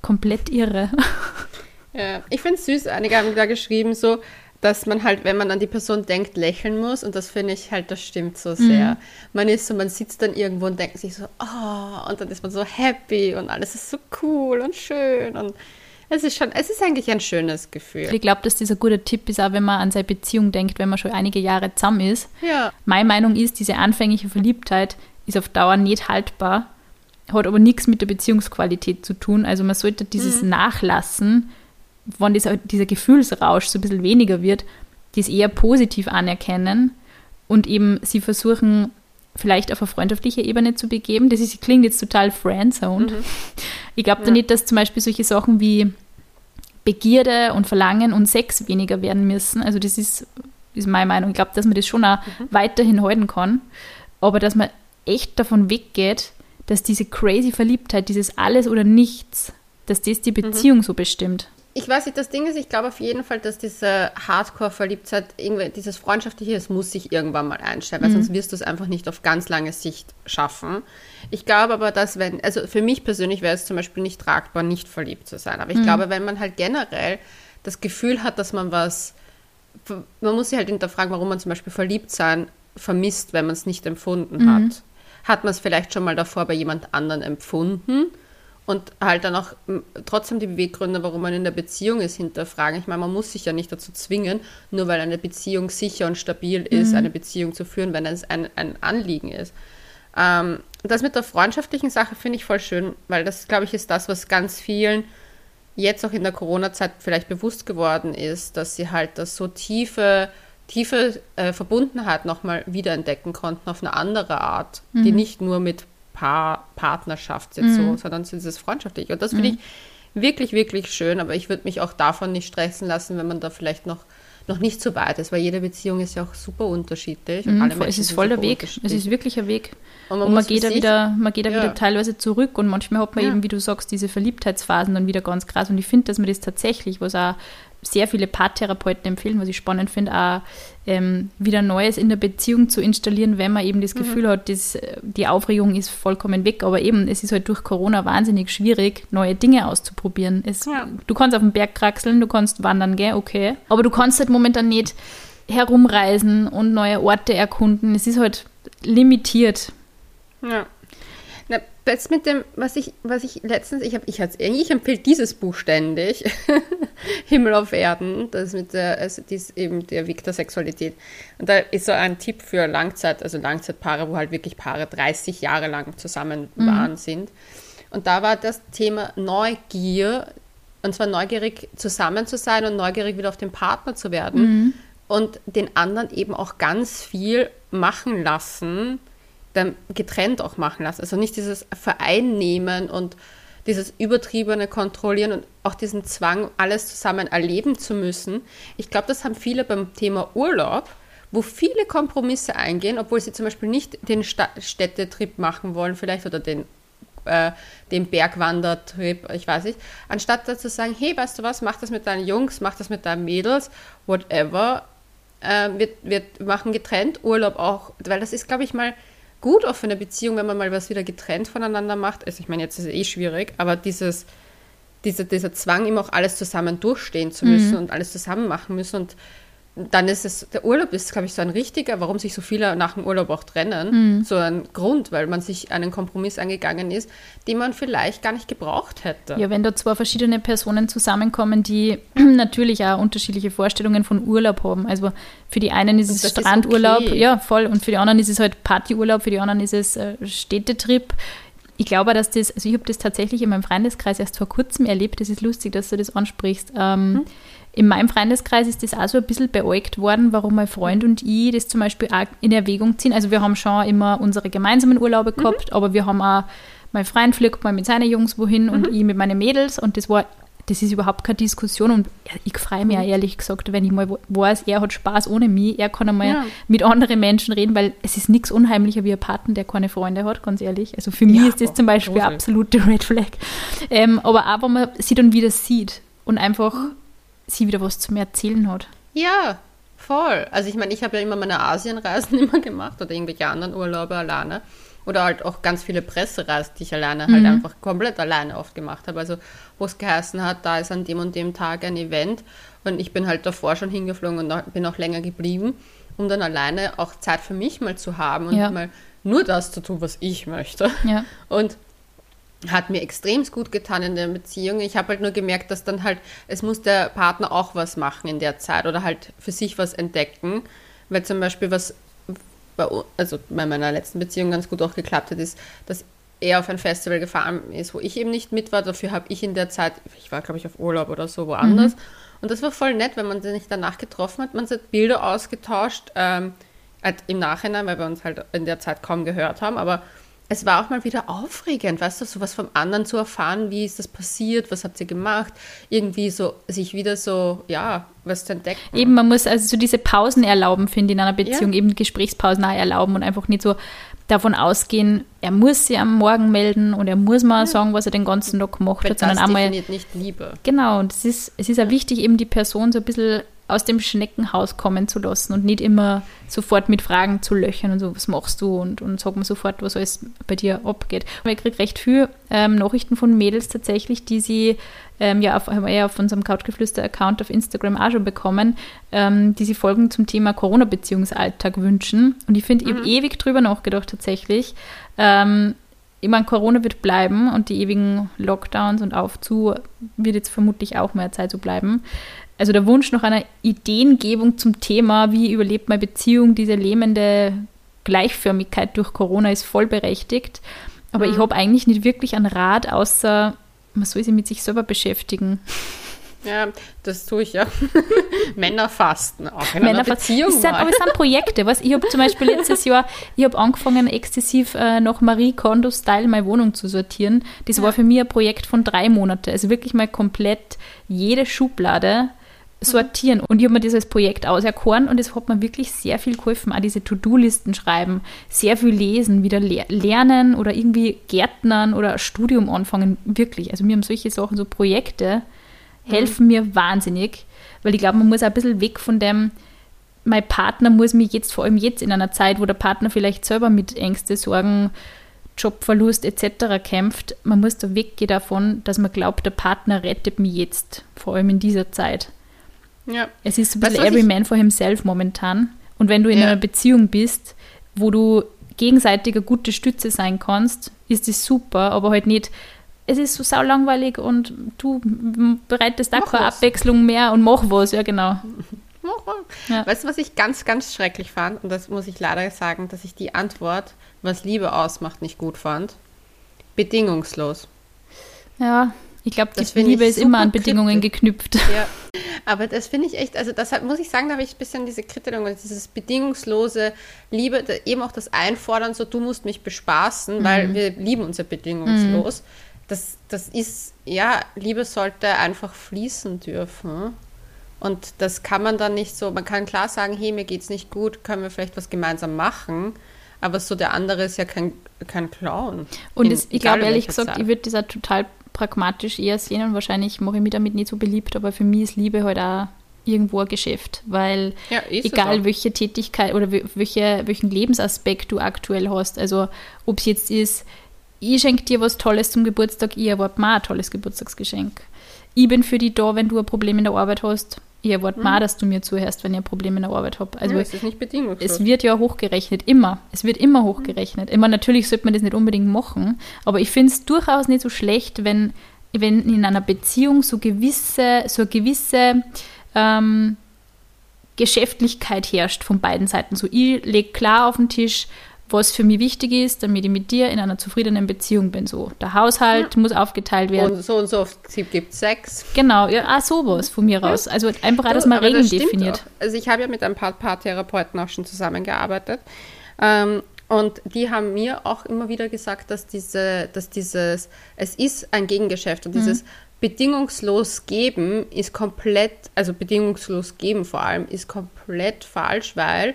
[0.00, 0.88] komplett irre.
[1.94, 2.88] Ja, ich finde es süß.
[2.88, 4.18] Einige haben da geschrieben, so,
[4.60, 7.04] dass man halt, wenn man an die Person denkt, lächeln muss.
[7.04, 8.92] Und das finde ich halt, das stimmt so sehr.
[8.92, 8.96] Mhm.
[9.34, 12.42] Man ist so, man sitzt dann irgendwo und denkt sich so, oh, und dann ist
[12.42, 15.36] man so happy und alles ist so cool und schön.
[15.36, 15.54] Und
[16.08, 18.08] es ist schon, es ist eigentlich ein schönes Gefühl.
[18.12, 20.88] Ich glaube, dass dieser gute Tipp ist, auch wenn man an seine Beziehung denkt, wenn
[20.88, 22.28] man schon einige Jahre zusammen ist.
[22.40, 22.72] Ja.
[22.86, 26.70] Meine Meinung ist, diese anfängliche Verliebtheit ist auf Dauer nicht haltbar,
[27.32, 29.44] hat aber nichts mit der Beziehungsqualität zu tun.
[29.44, 30.50] Also man sollte dieses mhm.
[30.50, 31.50] Nachlassen
[32.06, 34.64] wenn dieser, dieser Gefühlsrausch so ein bisschen weniger wird,
[35.14, 36.92] die es eher positiv anerkennen
[37.48, 38.90] und eben sie versuchen,
[39.36, 41.28] vielleicht auf eine freundschaftliche Ebene zu begeben.
[41.28, 43.12] Das ist, klingt jetzt total friendzoned.
[43.12, 43.16] Mhm.
[43.96, 44.26] Ich glaube ja.
[44.26, 45.92] da nicht, dass zum Beispiel solche Sachen wie
[46.84, 49.62] Begierde und Verlangen und Sex weniger werden müssen.
[49.62, 50.26] Also das ist,
[50.74, 51.30] ist meine Meinung.
[51.30, 52.48] Ich glaube, dass man das schon auch mhm.
[52.50, 53.60] weiterhin halten kann.
[54.20, 54.68] Aber dass man
[55.06, 56.32] echt davon weggeht,
[56.66, 59.52] dass diese crazy Verliebtheit, dieses Alles oder Nichts,
[59.86, 60.34] dass das die mhm.
[60.34, 60.82] Beziehung mhm.
[60.82, 64.12] so bestimmt ich weiß nicht, das Ding ist, ich glaube auf jeden Fall, dass diese
[64.14, 65.34] Hardcore-Verliebtheit,
[65.74, 68.14] dieses Freundschaftliche, es muss sich irgendwann mal einstellen, weil mhm.
[68.14, 70.82] sonst wirst du es einfach nicht auf ganz lange Sicht schaffen.
[71.32, 74.62] Ich glaube aber, dass wenn, also für mich persönlich wäre es zum Beispiel nicht tragbar,
[74.62, 75.60] nicht verliebt zu sein.
[75.60, 75.82] Aber ich mhm.
[75.82, 77.18] glaube, wenn man halt generell
[77.64, 79.14] das Gefühl hat, dass man was,
[80.20, 83.66] man muss sich halt hinterfragen, warum man zum Beispiel verliebt sein vermisst, wenn man es
[83.66, 84.54] nicht empfunden mhm.
[84.54, 84.82] hat.
[85.24, 88.12] Hat man es vielleicht schon mal davor bei jemand anderen empfunden?
[88.66, 89.54] Und halt dann auch
[90.06, 92.78] trotzdem die Beweggründe, warum man in der Beziehung ist, hinterfragen.
[92.78, 96.16] Ich meine, man muss sich ja nicht dazu zwingen, nur weil eine Beziehung sicher und
[96.16, 96.96] stabil ist, mhm.
[96.96, 99.52] eine Beziehung zu führen, wenn es ein, ein Anliegen ist.
[100.16, 103.90] Ähm, das mit der freundschaftlichen Sache finde ich voll schön, weil das, glaube ich, ist
[103.90, 105.04] das, was ganz vielen
[105.76, 110.30] jetzt auch in der Corona-Zeit vielleicht bewusst geworden ist, dass sie halt das so tiefe,
[110.68, 115.02] tiefe äh, Verbundenheit nochmal wiederentdecken konnten auf eine andere Art, mhm.
[115.02, 117.90] die nicht nur mit Paar, Partnerschaft jetzt mhm.
[117.90, 119.10] so, sondern so dieses freundschaftlich.
[119.10, 119.58] Und das finde mhm.
[120.14, 123.40] ich wirklich, wirklich schön, aber ich würde mich auch davon nicht stressen lassen, wenn man
[123.40, 124.06] da vielleicht noch
[124.46, 127.46] noch nicht so weit ist, weil jede Beziehung ist ja auch super unterschiedlich.
[127.46, 128.62] Und mhm, alle es ist voll der Weg.
[128.82, 129.70] Es ist wirklich ein Weg.
[130.10, 131.62] Und man, und man geht da wieder, man geht da ja.
[131.62, 133.30] wieder teilweise zurück und manchmal hat man ja.
[133.30, 135.70] eben, wie du sagst, diese Verliebtheitsphasen dann wieder ganz krass.
[135.70, 137.36] Und ich finde, dass man das tatsächlich, was auch
[137.84, 140.40] sehr viele Paartherapeuten empfehlen, was ich spannend finde, auch
[140.86, 144.00] ähm, wieder Neues in der Beziehung zu installieren, wenn man eben das mhm.
[144.00, 144.28] Gefühl mhm.
[144.28, 146.62] hat, dass, äh, die Aufregung ist vollkommen weg.
[146.62, 150.42] Aber eben, es ist halt durch Corona wahnsinnig schwierig, neue Dinge auszuprobieren.
[150.46, 150.88] Es, ja.
[151.06, 153.56] Du kannst auf den Berg kraxeln, du kannst wandern gehen, okay.
[153.68, 154.94] Aber du kannst halt momentan nicht
[155.48, 157.94] herumreisen und neue Orte erkunden.
[157.94, 158.46] Es ist halt
[158.82, 159.72] limitiert.
[160.42, 160.66] Ja.
[161.48, 165.34] Na, jetzt mit dem, was ich, was ich letztens, ich habe, ich, ich empfehle dieses
[165.34, 166.24] Buch ständig,
[167.26, 170.94] Himmel auf Erden, das mit der, also dies eben der Weg der Sexualität.
[171.38, 175.42] Und da ist so ein Tipp für Langzeit, also Langzeitpaare, wo halt wirklich Paare 30
[175.42, 176.66] Jahre lang zusammen mhm.
[176.66, 177.30] waren sind.
[177.90, 180.28] Und da war das Thema Neugier,
[180.82, 184.74] und zwar neugierig zusammen zu sein und neugierig wieder auf den Partner zu werden mhm.
[185.08, 188.98] und den anderen eben auch ganz viel machen lassen,
[189.54, 191.00] dann getrennt auch machen lassen.
[191.00, 193.16] Also nicht dieses Vereinnehmen und
[193.66, 198.42] dieses übertriebene Kontrollieren und auch diesen Zwang, alles zusammen erleben zu müssen.
[198.76, 200.90] Ich glaube, das haben viele beim Thema Urlaub,
[201.30, 206.40] wo viele Kompromisse eingehen, obwohl sie zum Beispiel nicht den Städtetrip machen wollen, vielleicht oder
[206.40, 206.66] den,
[207.24, 207.52] äh,
[207.90, 211.90] den Bergwandertrip, ich weiß nicht, anstatt da zu sagen, hey, weißt du was, mach das
[211.90, 213.70] mit deinen Jungs, mach das mit deinen Mädels,
[214.06, 214.84] whatever,
[215.40, 218.94] äh, wir, wir machen getrennt Urlaub auch, weil das ist, glaube ich, mal
[219.44, 222.26] gut auch für eine Beziehung, wenn man mal was wieder getrennt voneinander macht.
[222.26, 224.24] Also ich meine, jetzt ist es eh schwierig, aber dieses,
[225.04, 227.76] dieser, dieser Zwang, immer auch alles zusammen durchstehen zu müssen mhm.
[227.76, 229.16] und alles zusammen machen müssen und
[229.76, 232.76] dann ist es, der Urlaub ist, glaube ich, so ein richtiger, warum sich so viele
[232.76, 234.24] nach dem Urlaub auch trennen, Mhm.
[234.24, 237.10] so ein Grund, weil man sich einen Kompromiss eingegangen ist,
[237.48, 239.34] den man vielleicht gar nicht gebraucht hätte.
[239.36, 244.86] Ja, wenn da zwei verschiedene Personen zusammenkommen, die natürlich auch unterschiedliche Vorstellungen von Urlaub haben.
[244.86, 245.10] Also
[245.50, 247.18] für die einen ist es das ist Strandurlaub, okay.
[247.18, 247.66] ja, voll.
[247.66, 251.12] Und für die anderen ist es halt Partyurlaub, für die anderen ist es äh, Städtetrip.
[251.76, 254.86] Ich glaube, dass das, also ich habe das tatsächlich in meinem Freundeskreis erst vor kurzem
[254.86, 255.20] erlebt.
[255.20, 256.72] Das ist lustig, dass du das ansprichst.
[256.76, 257.24] Ähm, Mhm.
[257.76, 261.22] In meinem Freundeskreis ist das auch so ein bisschen beäugt worden, warum mein Freund und
[261.22, 263.12] ich das zum Beispiel auch in Erwägung ziehen.
[263.12, 265.42] Also wir haben schon immer unsere gemeinsamen Urlaube Mhm.
[265.42, 266.44] gehabt, aber wir haben auch,
[266.92, 268.94] mein Freund fliegt mal mit seinen Jungs wohin und Mhm.
[268.94, 270.24] ich mit meinen Mädels und das war,
[270.66, 272.06] das ist überhaupt keine Diskussion und
[272.44, 275.78] ich freue mich auch ehrlich gesagt, wenn ich mal weiß, er hat Spaß ohne mich,
[275.80, 276.44] er kann einmal Ja.
[276.68, 280.24] mit anderen Menschen reden, weil es ist nichts unheimlicher wie ein Partner, der keine Freunde
[280.24, 280.94] hat, ganz ehrlich.
[280.94, 283.26] Also für mich Ja, ist das boah, zum Beispiel absolute Red Flag.
[283.90, 286.72] Ähm, aber auch, wenn man sie dann wieder sieht und einfach
[287.46, 288.88] sie wieder was zum Erzählen hat.
[289.12, 289.58] Ja,
[289.96, 290.46] voll.
[290.50, 294.16] Also ich meine, ich habe ja immer meine Asienreisen immer gemacht oder irgendwelche anderen Urlaube
[294.16, 294.62] alleine.
[295.06, 299.06] Oder halt auch ganz viele Pressereisen, die ich alleine halt einfach komplett alleine oft gemacht
[299.06, 299.18] habe.
[299.18, 299.36] Also
[299.78, 302.42] wo es geheißen hat, da ist an dem und dem Tag ein Event
[302.84, 305.74] und ich bin halt davor schon hingeflogen und bin auch länger geblieben,
[306.16, 308.70] um dann alleine auch Zeit für mich mal zu haben und Ja.
[308.70, 308.88] mal
[309.24, 310.90] nur das zu tun, was ich möchte.
[311.04, 311.26] Ja.
[311.50, 311.76] Und
[312.70, 314.80] hat mir extrem gut getan in der Beziehung.
[314.80, 318.28] Ich habe halt nur gemerkt, dass dann halt, es muss der Partner auch was machen
[318.28, 320.62] in der Zeit oder halt für sich was entdecken.
[321.08, 321.94] Weil zum Beispiel was,
[322.76, 326.04] bei, also bei meiner letzten Beziehung ganz gut auch geklappt hat, ist, dass
[326.40, 328.82] er auf ein Festival gefahren ist, wo ich eben nicht mit war.
[328.82, 331.94] Dafür habe ich in der Zeit, ich war glaube ich auf Urlaub oder so woanders.
[332.40, 334.54] Und das war voll nett, wenn man sich danach getroffen hat.
[334.54, 336.52] Man hat Bilder ausgetauscht, ähm,
[337.02, 340.02] halt im Nachhinein, weil wir uns halt in der Zeit kaum gehört haben, aber
[340.48, 343.98] es war auch mal wieder aufregend, weißt du, sowas vom anderen zu erfahren, wie ist
[343.98, 345.54] das passiert, was habt ihr gemacht,
[345.88, 348.80] irgendwie so, sich wieder so, ja, was zu entdecken.
[348.92, 351.78] Eben, man muss also so diese Pausen erlauben, finde ich, in einer Beziehung, Ja.
[351.78, 353.74] eben Gesprächspausen auch erlauben und einfach nicht so
[354.28, 358.12] davon ausgehen, er muss sich am Morgen melden und er muss mal sagen, was er
[358.12, 360.54] den ganzen Tag gemacht Weil hat, sondern das einmal nicht Liebe.
[360.62, 363.84] Genau, und es ist, es ist auch wichtig, eben die Person so ein bisschen aus
[363.84, 368.14] dem Schneckenhaus kommen zu lassen und nicht immer sofort mit Fragen zu löchern und so,
[368.14, 371.24] was machst du und, und sag mir sofort, was alles bei dir abgeht.
[371.44, 374.76] Ich kriege recht viel ähm, Nachrichten von Mädels tatsächlich, die sie
[375.18, 378.76] ähm, ja auf, ja auf unserem Couchgeflüster-Account auf Instagram auch schon bekommen,
[379.12, 382.34] ähm, die sie Folgen zum Thema Corona-Beziehungsalltag wünschen.
[382.46, 384.74] Und ich finde, ich habe ewig drüber nachgedacht tatsächlich.
[385.16, 385.74] Ähm,
[386.20, 389.74] ich meine, Corona wird bleiben und die ewigen Lockdowns und Aufzu
[390.16, 392.02] wird jetzt vermutlich auch mehr Zeit so bleiben.
[392.56, 397.52] Also der Wunsch nach einer Ideengebung zum Thema, wie überlebt meine Beziehung, diese lähmende
[398.04, 400.60] Gleichförmigkeit durch Corona ist voll berechtigt.
[401.10, 403.56] Aber ich habe eigentlich nicht wirklich einen Rat, außer
[403.94, 405.60] man soll sich mit sich selber beschäftigen.
[406.44, 406.68] Ja,
[407.02, 407.64] das tue ich ja.
[408.54, 410.50] Männer fasten auch in einer Männer Beziehung.
[410.50, 411.64] es sind, aber es sind Projekte.
[411.64, 411.80] Was?
[411.80, 416.44] Ich habe zum Beispiel letztes Jahr, ich habe angefangen, exzessiv äh, nach Marie Kondo-Style meine
[416.44, 417.44] Wohnung zu sortieren.
[417.64, 419.50] Das war für mich ein Projekt von drei Monaten.
[419.50, 420.76] Also wirklich mal komplett
[421.08, 422.28] jede Schublade
[422.80, 423.40] sortieren.
[423.40, 426.36] Und ich habe mir das als Projekt auserkoren und es hat mir wirklich sehr viel
[426.36, 426.72] geholfen.
[426.72, 432.68] Auch diese To-Do-Listen schreiben, sehr viel lesen, wieder le lernen oder irgendwie Gärtnern oder Studium
[432.68, 433.16] anfangen.
[433.24, 433.70] Wirklich.
[433.70, 435.42] Also mir haben solche Sachen, so Projekte,
[436.04, 437.46] helfen mir wahnsinnig,
[437.82, 439.50] weil ich glaube, man muss auch ein bisschen weg von dem,
[440.24, 443.44] mein Partner muss mich jetzt, vor allem jetzt in einer Zeit, wo der Partner vielleicht
[443.44, 444.90] selber mit Ängste, Sorgen,
[445.56, 446.82] Jobverlust etc.
[446.82, 451.36] kämpft, man muss da weggehen davon, dass man glaubt, der Partner rettet mich jetzt, vor
[451.36, 452.30] allem in dieser Zeit.
[453.06, 453.28] Ja.
[453.42, 455.70] Es ist so ein Weißt bisschen was every man for himself momentan.
[455.98, 456.46] Und wenn du in Ja.
[456.46, 457.54] einer Beziehung bist,
[457.94, 458.42] wo du
[458.76, 462.50] gegenseitig eine gute Stütze sein kannst, ist das super, aber halt nicht,
[463.06, 465.00] es ist so saulangweilig und du
[465.68, 466.56] bereitest da Mach keine was.
[466.56, 468.36] Abwechslung mehr und mach was, ja genau.
[469.68, 469.86] Ja.
[469.86, 471.62] Weißt du, was ich ganz, ganz schrecklich fand?
[471.62, 475.58] Und das muss ich leider sagen, dass ich die Antwort, was Liebe ausmacht, nicht gut
[475.58, 475.94] fand.
[476.74, 477.68] Bedingungslos.
[478.58, 481.20] Ja, ich glaube, die Liebe ist immer an Bedingungen kryptisch.
[481.20, 481.58] geknüpft.
[481.74, 481.86] Ja,
[482.44, 484.86] aber das finde ich echt, also deshalb muss ich sagen, da habe ich ein bisschen
[484.86, 486.92] diese Kritik, dieses bedingungslose
[487.30, 491.44] Liebe, eben auch das Einfordern, so du musst mich bespaßen, weil wir lieben uns ja
[491.48, 492.42] bedingungslos.
[492.86, 497.14] Das, das ist, ja, Liebe sollte einfach fließen dürfen.
[497.80, 500.90] Und das kann man dann nicht so, man kann klar sagen, hey, mir geht's nicht
[500.90, 502.94] gut, können wir vielleicht was gemeinsam machen,
[503.40, 504.72] aber so der andere ist ja kein,
[505.06, 505.86] kein Clown.
[506.14, 507.38] Und es, ich glaube ehrlich gesagt, Zeit.
[507.38, 510.88] ich würde das auch total pragmatisch eher sehen und wahrscheinlich mache ich mich damit nicht
[510.88, 512.68] so beliebt, aber für mich ist Liebe halt auch
[513.04, 518.88] irgendwo ein Geschäft, weil Ja, egal welche Tätigkeit oder wel- welche, welchen Lebensaspekt du aktuell
[518.88, 519.48] hast, also
[519.86, 520.64] ob es jetzt ist,
[521.20, 524.82] ich schenke dir was Tolles zum Geburtstag, ich erwarte mir ein tolles Geburtstagsgeschenk.
[525.34, 527.60] Ich bin für dich da, wenn du ein Problem in der Arbeit hast.
[527.84, 530.40] Ich erwarte mal, dass du mir zuhörst, wenn ich ein Problem in der Arbeit habe.
[530.40, 531.50] Also ja, es ist nicht bedingungslos.
[531.50, 532.98] es wird ja hochgerechnet, immer.
[533.12, 534.30] Es wird immer hochgerechnet.
[534.30, 537.68] Immer natürlich sollte man das nicht unbedingt machen, aber ich finde es durchaus nicht so
[537.68, 538.54] schlecht, wenn,
[538.94, 542.22] wenn in einer Beziehung so gewisse, so eine gewisse
[542.74, 543.36] ähm,
[544.36, 546.36] Geschäftlichkeit herrscht von beiden Seiten.
[546.36, 548.06] So, ich lege klar auf den Tisch,
[548.50, 551.66] was für mich wichtig ist, damit ich mit dir in einer zufriedenen Beziehung bin.
[551.66, 553.72] So, der Haushalt muss aufgeteilt werden.
[553.72, 554.38] und so und so oft
[554.70, 555.44] gibt es Sex.
[555.54, 557.26] Genau, ja, auch sowas von mir raus.
[557.26, 559.02] Also einfach dass man Regeln definiert.
[559.02, 559.22] Auch.
[559.22, 562.20] Also ich habe ja mit ein paar Paartherapeuten auch schon zusammengearbeitet.
[562.80, 568.12] Ähm, und die haben mir auch immer wieder gesagt, dass diese, dass dieses, es ist
[568.12, 569.24] ein Gegengeschäft und dieses
[569.60, 575.94] bedingungslos geben ist komplett, also bedingungslos geben vor allem, ist komplett falsch, weil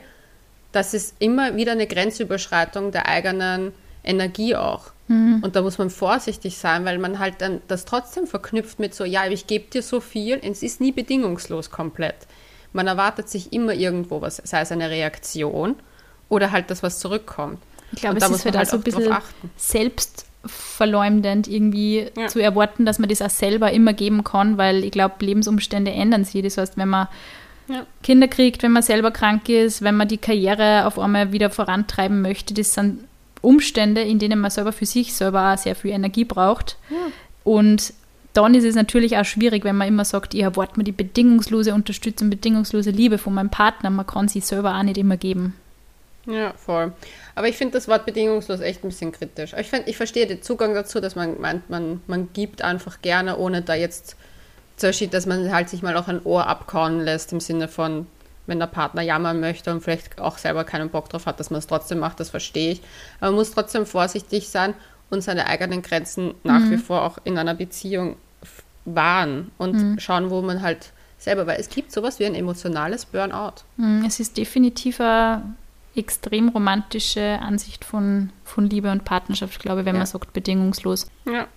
[0.71, 3.71] das ist immer wieder eine Grenzüberschreitung der eigenen
[4.03, 4.91] Energie auch.
[5.07, 9.05] Und da muss man vorsichtig sein, weil man halt dann das trotzdem verknüpft mit so,
[9.05, 12.15] ja, ich gebe dir so viel, es ist nie bedingungslos komplett.
[12.73, 15.77] Man erwartet sich immer irgendwo was, sei es eine Reaktion
[16.29, 17.57] oder halt das, was zurückkommt.
[17.91, 19.51] Ich glaube, es da ist muss man halt auch so ein halt bisschen achten.
[20.43, 22.27] selbstverleumdend irgendwie Ja.
[22.27, 26.23] zu erwarten, dass man das auch selber immer geben kann, weil ich glaube, Lebensumstände ändern
[26.23, 26.43] sich.
[26.43, 27.07] Das heißt, wenn man
[27.69, 27.85] Ja.
[28.01, 32.21] Kinder kriegt, wenn man selber krank ist, wenn man die Karriere auf einmal wieder vorantreiben
[32.21, 33.05] möchte, das sind
[33.41, 36.77] Umstände, in denen man selber für sich selber auch sehr viel Energie braucht.
[37.43, 37.93] Und
[38.33, 41.73] dann ist es natürlich auch schwierig, wenn man immer sagt, ich erwarte mir die bedingungslose
[41.73, 43.89] Unterstützung, bedingungslose Liebe von meinem Partner.
[43.89, 45.55] Man kann sie selber auch nicht immer geben.
[46.25, 46.91] Ja, voll.
[47.35, 49.53] Aber ich finde das Wort bedingungslos echt ein bisschen kritisch.
[49.53, 53.37] Ich, find, ich verstehe den Zugang dazu, dass man meint, man, man gibt einfach gerne,
[53.37, 54.15] ohne da jetzt
[54.87, 58.07] Beispiel, dass man halt sich mal auch ein Ohr abkauen lässt, im Sinne von,
[58.47, 61.59] wenn der Partner jammern möchte und vielleicht auch selber keinen Bock drauf hat, dass man
[61.59, 62.81] es trotzdem macht, das verstehe ich.
[63.19, 64.73] Aber man muss trotzdem vorsichtig sein
[65.09, 68.15] und seine eigenen Grenzen nach wie vor auch in einer Beziehung
[68.85, 73.63] wahren und schauen, wo man halt selber, weil es gibt sowas wie ein emotionales Burnout.
[73.77, 75.43] Mm, Es ist definitiv eine
[75.95, 79.99] extrem romantische Ansicht von, von Liebe und Partnerschaft, glaube ich, wenn Ja.
[79.99, 81.07] man sagt bedingungslos.
[81.25, 81.47] Ja.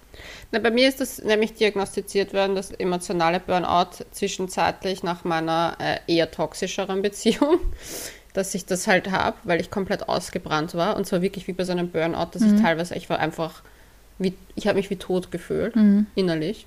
[0.53, 6.15] Na, bei mir ist das nämlich diagnostiziert worden, das emotionale Burnout zwischenzeitlich nach meiner äh,
[6.15, 7.59] eher toxischeren Beziehung,
[8.35, 10.97] dass ich das halt habe, weil ich komplett ausgebrannt war.
[10.97, 13.63] Und zwar wirklich wie bei so einem Burnout, dass ich teilweise, ich war einfach,
[14.19, 15.75] wie, ich habe mich wie tot gefühlt,
[16.15, 16.67] innerlich.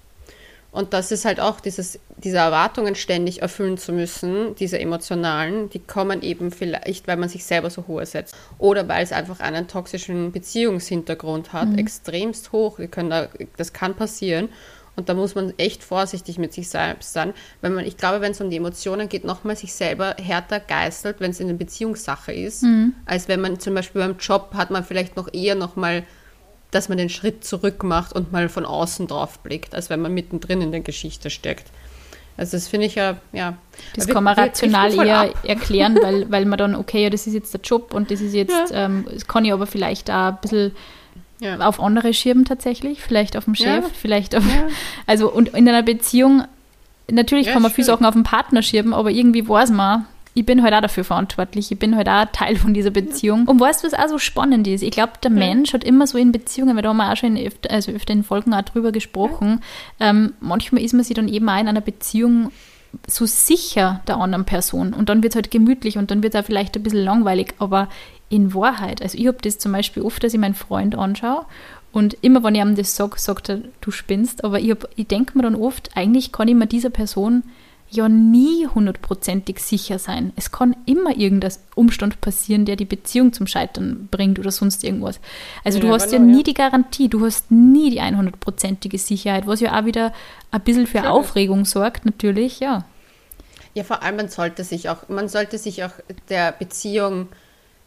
[0.75, 5.79] Und das ist halt auch dieses, diese Erwartungen ständig erfüllen zu müssen, diese emotionalen, die
[5.79, 8.35] kommen eben vielleicht, weil man sich selber so hohe setzt.
[8.57, 12.77] Oder weil es einfach einen toxischen Beziehungshintergrund hat, extremst hoch.
[12.91, 14.49] Da, das kann passieren.
[14.97, 17.33] Und da muss man echt vorsichtig mit sich selbst sein.
[17.61, 21.21] Wenn man, ich glaube, wenn es um die Emotionen geht, nochmal sich selber härter geißelt,
[21.21, 22.63] wenn es in eine Beziehungssache ist,
[23.05, 26.03] als wenn man zum Beispiel beim Job hat man vielleicht noch eher nochmal
[26.75, 30.13] dass man den Schritt zurück macht und mal von außen drauf blickt, als wenn man
[30.13, 31.67] mittendrin in der Geschichte steckt.
[32.37, 33.55] Also das finde ich ja, ja.
[33.95, 35.35] Das kann man rational eher ab.
[35.43, 38.33] erklären, weil, weil man dann, okay, ja, das ist jetzt der Job und das ist
[38.33, 40.71] jetzt, ähm, das kann ich aber vielleicht auch ein bisschen
[41.39, 41.57] Ja.
[41.59, 43.89] auf andere schieben tatsächlich, vielleicht auf den Chef, Ja.
[44.01, 44.67] vielleicht auf, Ja.
[45.07, 46.43] also und in einer Beziehung,
[47.09, 47.99] natürlich Ja, kann man viele stimmt.
[47.99, 51.71] Sachen auf den Partner schieben, aber irgendwie weiß man, ich bin halt auch dafür verantwortlich,
[51.71, 53.47] ich bin halt auch Teil von dieser Beziehung.
[53.47, 54.83] Und weißt du, was auch so spannend ist?
[54.83, 57.35] Ich glaube, der Mensch hat immer so in Beziehungen, weil da haben wir auch schon
[57.35, 59.61] in öfter, also öfter in Folgen auch drüber gesprochen,
[59.99, 62.51] ähm, manchmal ist man sich dann eben auch in einer Beziehung
[63.07, 64.93] so sicher der anderen Person.
[64.93, 67.53] Und dann wird es halt gemütlich und dann wird es auch vielleicht ein bisschen langweilig,
[67.59, 67.89] aber
[68.29, 71.45] in Wahrheit, also ich habe das zum Beispiel oft, dass ich meinen Freund anschaue
[71.91, 75.07] und immer wenn ich ihm das sage, sagt er, du spinnst, aber ich, hab- ich
[75.07, 77.43] denke mir dann oft, eigentlich kann ich mir dieser Person
[77.95, 80.33] ja nie hundertprozentig sicher sein.
[80.35, 85.19] Es kann immer irgendein Umstand passieren, der die Beziehung zum Scheitern bringt oder sonst irgendwas.
[85.63, 86.43] Also du Ja, hast ja genau, nie ja.
[86.43, 90.13] die Garantie, du hast nie die 100%ige Sicherheit, was ja auch wieder
[90.51, 91.13] ein bisschen für Klar.
[91.13, 92.85] Aufregung sorgt, natürlich, ja.
[93.73, 95.91] Ja, vor allem man sollte sich auch, man sollte sich auch
[96.29, 97.27] der Beziehung,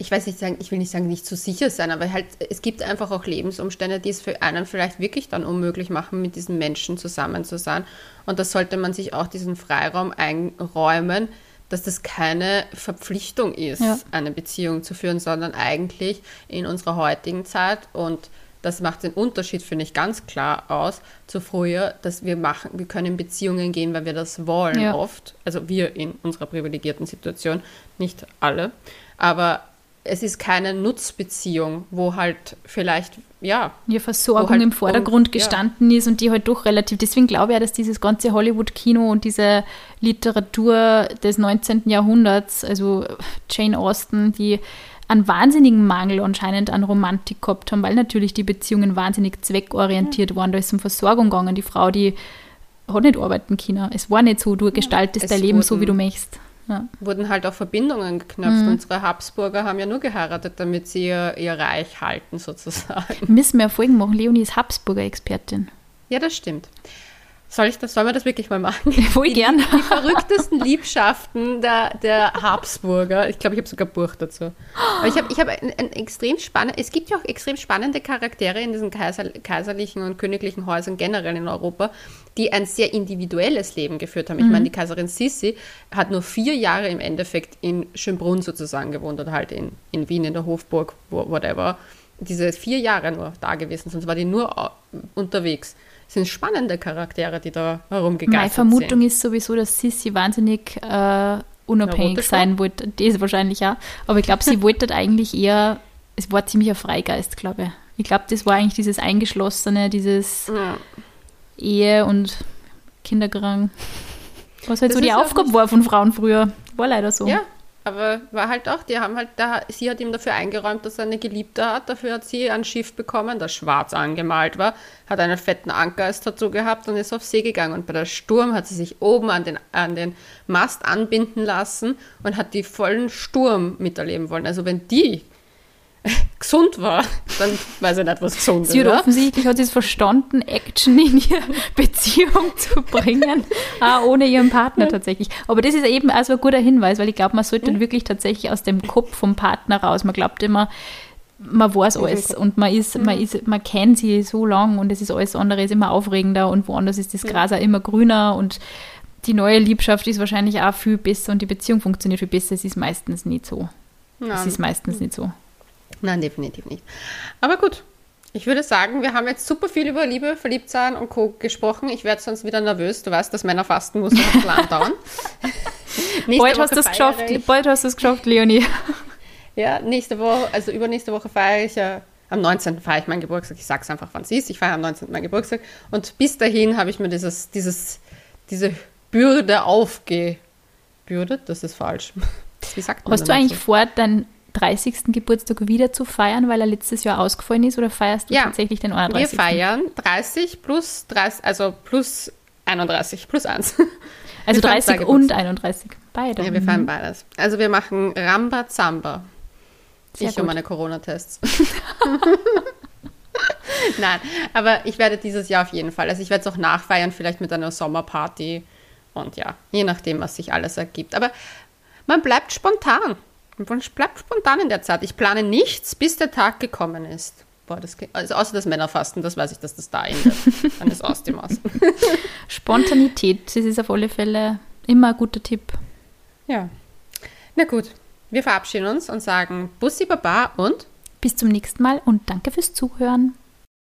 [0.01, 2.63] ich weiß nicht sagen, ich will nicht sagen, nicht zu sicher sein, aber halt, es
[2.63, 6.57] gibt einfach auch Lebensumstände, die es für einen vielleicht wirklich dann unmöglich machen, mit diesen
[6.57, 7.85] Menschen zusammen zu sein.
[8.25, 11.29] Und da sollte man sich auch diesen Freiraum einräumen,
[11.69, 13.99] dass das keine Verpflichtung ist, Ja.
[14.11, 18.31] eine Beziehung zu führen, sondern eigentlich in unserer heutigen Zeit und
[18.63, 22.87] das macht den Unterschied, finde ich, ganz klar aus zu früher, dass wir machen, wir
[22.87, 24.95] können in Beziehungen gehen, weil wir das wollen Ja.
[24.95, 25.35] oft.
[25.45, 27.63] Also wir in unserer privilegierten Situation,
[27.99, 28.73] nicht alle.
[29.17, 29.63] Aber
[30.05, 35.33] es ist keine Nutzbeziehung, wo halt vielleicht, ja, ja, Versorgung halt im Vordergrund ja.
[35.33, 39.11] gestanden ist und die halt doch relativ, deswegen glaube ich ja, dass dieses ganze Hollywood-Kino
[39.11, 39.65] und diese
[40.01, 41.83] Literatur des 19.
[41.87, 43.05] Jahrhunderts, also
[43.51, 44.61] Jane Austen, die
[45.09, 50.53] einen wahnsinnigen Mangel anscheinend an Romantik gehabt haben, weil natürlich die Beziehungen wahnsinnig zweckorientiert waren.
[50.53, 51.55] Da ist es um Versorgung gegangen.
[51.55, 52.15] Die Frau, die
[52.87, 53.91] hat nicht arbeiten können.
[53.93, 56.39] Es war nicht so, du gestaltest Es dein Leben so, wie du möchtest.
[56.69, 56.87] Ja.
[57.01, 58.63] Wurden halt auch Verbindungen geknüpft.
[58.63, 58.69] Mhm.
[58.69, 63.05] Unsere Habsburger haben ja nur geheiratet, damit sie ihr, ihr Reich halten, sozusagen.
[63.27, 64.13] Müssen wir Folgen machen.
[64.13, 65.71] Leonie ist Habsburger-Expertin.
[66.11, 66.69] Ja, das stimmt.
[67.51, 68.93] Soll ich das, sollen wir das wirklich mal machen?
[69.13, 69.57] Voll gern.
[69.57, 73.31] Die verrücktesten Liebschaften der, der Habsburger.
[73.31, 74.53] Ich glaube, ich habe sogar Buch dazu.
[74.99, 78.03] Aber ich habe ich hab ein, ein extrem spannend, es gibt ja auch extrem spannende
[78.03, 81.91] Charaktere in diesen Kaiser, kaiserlichen und königlichen Häusern generell in Europa,
[82.39, 84.39] die ein sehr individuelles Leben geführt haben.
[84.39, 85.57] Ich meine, die Kaiserin Sissi
[85.95, 90.25] hat nur vier Jahre im Endeffekt in Schönbrunn sozusagen gewohnt oder halt in, in Wien,
[90.25, 91.77] in der Hofburg, whatever.
[92.21, 94.73] Diese vier Jahre nur da gewesen, sonst war die nur
[95.17, 95.75] unterwegs.
[96.07, 99.09] Es sind spannende Charaktere, die da herumgegeistert Meine Vermutung sind.
[99.09, 102.89] ist sowieso, dass Sissi wahnsinnig äh, unabhängig sein wollte.
[102.89, 103.77] Das wahrscheinlich auch.
[104.07, 105.81] Aber ich glaube, sie wollte eigentlich eher,
[106.17, 107.71] es war ziemlich ein Freigeist, glaube ich.
[107.99, 110.77] Ich glaube, das war eigentlich dieses Eingeschlossene, dieses Ja.
[111.59, 112.37] Ehe und
[113.05, 113.71] Kindergerang.
[114.67, 116.53] Was halt Das so die Aufgabe war von Frauen früher.
[116.77, 117.27] War leider so.
[117.27, 117.43] Ja,
[117.89, 121.05] aber war halt auch, die haben halt, da, sie hat ihm dafür eingeräumt, dass er
[121.05, 121.89] eine Geliebte hat.
[121.89, 124.75] Dafür hat sie ein Schiff bekommen, das schwarz angemalt war,
[125.09, 127.73] hat einen fetten Anker als dazu gehabt und ist auf See gegangen.
[127.73, 130.15] Und bei der Sturm hat sie sich oben an den, an den
[130.47, 134.47] Mast anbinden lassen und hat die vollen Sturm miterleben wollen.
[134.47, 135.23] Also wenn die
[136.39, 137.05] gesund war,
[137.39, 137.51] dann
[137.81, 138.73] weiß ich nicht, was gesund ist.
[138.73, 141.43] Sie hat offensichtlich hat sie es verstanden, Action in ihre
[141.77, 143.45] Beziehung zu bringen,
[143.81, 145.29] auch ohne ihren Partner tatsächlich.
[145.47, 148.51] Aber das ist eben also ein guter Hinweis, weil ich glaube, man sollte wirklich tatsächlich
[148.51, 150.05] aus dem Kopf vom Partner raus.
[150.05, 150.69] Man glaubt immer,
[151.39, 155.01] man weiß alles und man ist, man ist, man kennt sie so lang und es
[155.01, 158.59] ist alles andere ist immer aufregender und woanders ist das Gras auch immer grüner und
[159.27, 162.55] die neue Liebschaft ist wahrscheinlich auch viel besser und die Beziehung funktioniert viel besser.
[162.55, 163.69] Es ist meistens nicht so.
[164.21, 164.49] Es Nein.
[164.49, 165.31] ist meistens nicht so.
[166.03, 166.83] Nein, definitiv nicht.
[167.41, 167.83] Aber gut,
[168.33, 171.35] ich würde sagen, wir haben jetzt super viel über Liebe, Verliebtsein und Co.
[171.39, 171.89] gesprochen.
[171.89, 173.03] Ich werde sonst wieder nervös.
[173.03, 174.93] Du weißt, dass Männer fasten muss noch andauern.
[176.27, 178.65] Nächste Bald hast Woche du es feiere geschafft, bald hast du es geschafft, Leonie.
[179.57, 182.01] Ja, nächste Woche, also übernächste Woche feiere ich ja.
[182.31, 182.81] Am 19.
[182.81, 183.59] feiere ich meinen Geburtstag.
[183.59, 184.51] Ich sage es einfach, wann es ist.
[184.51, 185.11] Ich feiere am 19.
[185.11, 185.63] meinen Geburtstag.
[185.91, 187.99] Und bis dahin habe ich mir dieses, dieses,
[188.51, 188.73] diese
[189.11, 190.29] Bürde aufgebürdet.
[191.47, 192.13] Das ist falsch.
[192.77, 193.65] Wie sagt man Hast du eigentlich dazu?
[193.65, 194.27] vor, deinen
[194.59, 195.05] 30.
[195.09, 198.81] Geburtstag wieder zu feiern, weil er letztes Jahr ausgefallen ist, oder feierst du Ja, tatsächlich
[198.81, 199.37] den Wir 31.?
[199.39, 202.33] feiern 30 plus 30, also plus
[202.67, 203.75] 31, plus 1.
[204.47, 205.91] Also wir feiern 30 zwei und 31.
[206.15, 206.43] Beide.
[206.43, 207.27] Ja, wir feiern beides.
[207.37, 209.23] Also wir machen Ramba-Zamba.
[210.15, 210.47] Sehr ich und gut.
[210.47, 211.41] meine Corona-Tests.
[213.99, 214.21] Nein,
[214.55, 216.09] aber ich werde dieses Jahr auf jeden Fall.
[216.09, 218.65] Also ich werde es auch nachfeiern, vielleicht mit einer Sommerparty.
[219.13, 221.15] Und ja, je nachdem, was sich alles ergibt.
[221.15, 221.31] Aber
[222.07, 223.17] man bleibt spontan.
[223.59, 225.03] Man bleibt spontan in der Zeit.
[225.03, 227.45] Ich plane nichts, bis der Tag gekommen ist.
[227.67, 230.33] Boah, das, also außer das Männerfasten, das weiß ich, dass das da endet.
[230.79, 231.53] Dann ist aus dem Aus.
[232.49, 235.73] Spontanität, das ist auf alle Fälle immer ein guter Tipp.
[236.47, 236.71] Ja.
[237.57, 237.91] Na gut,
[238.31, 240.87] wir verabschieden uns und sagen Bussi Baba und
[241.21, 243.35] Bis zum nächsten Mal und danke fürs Zuhören.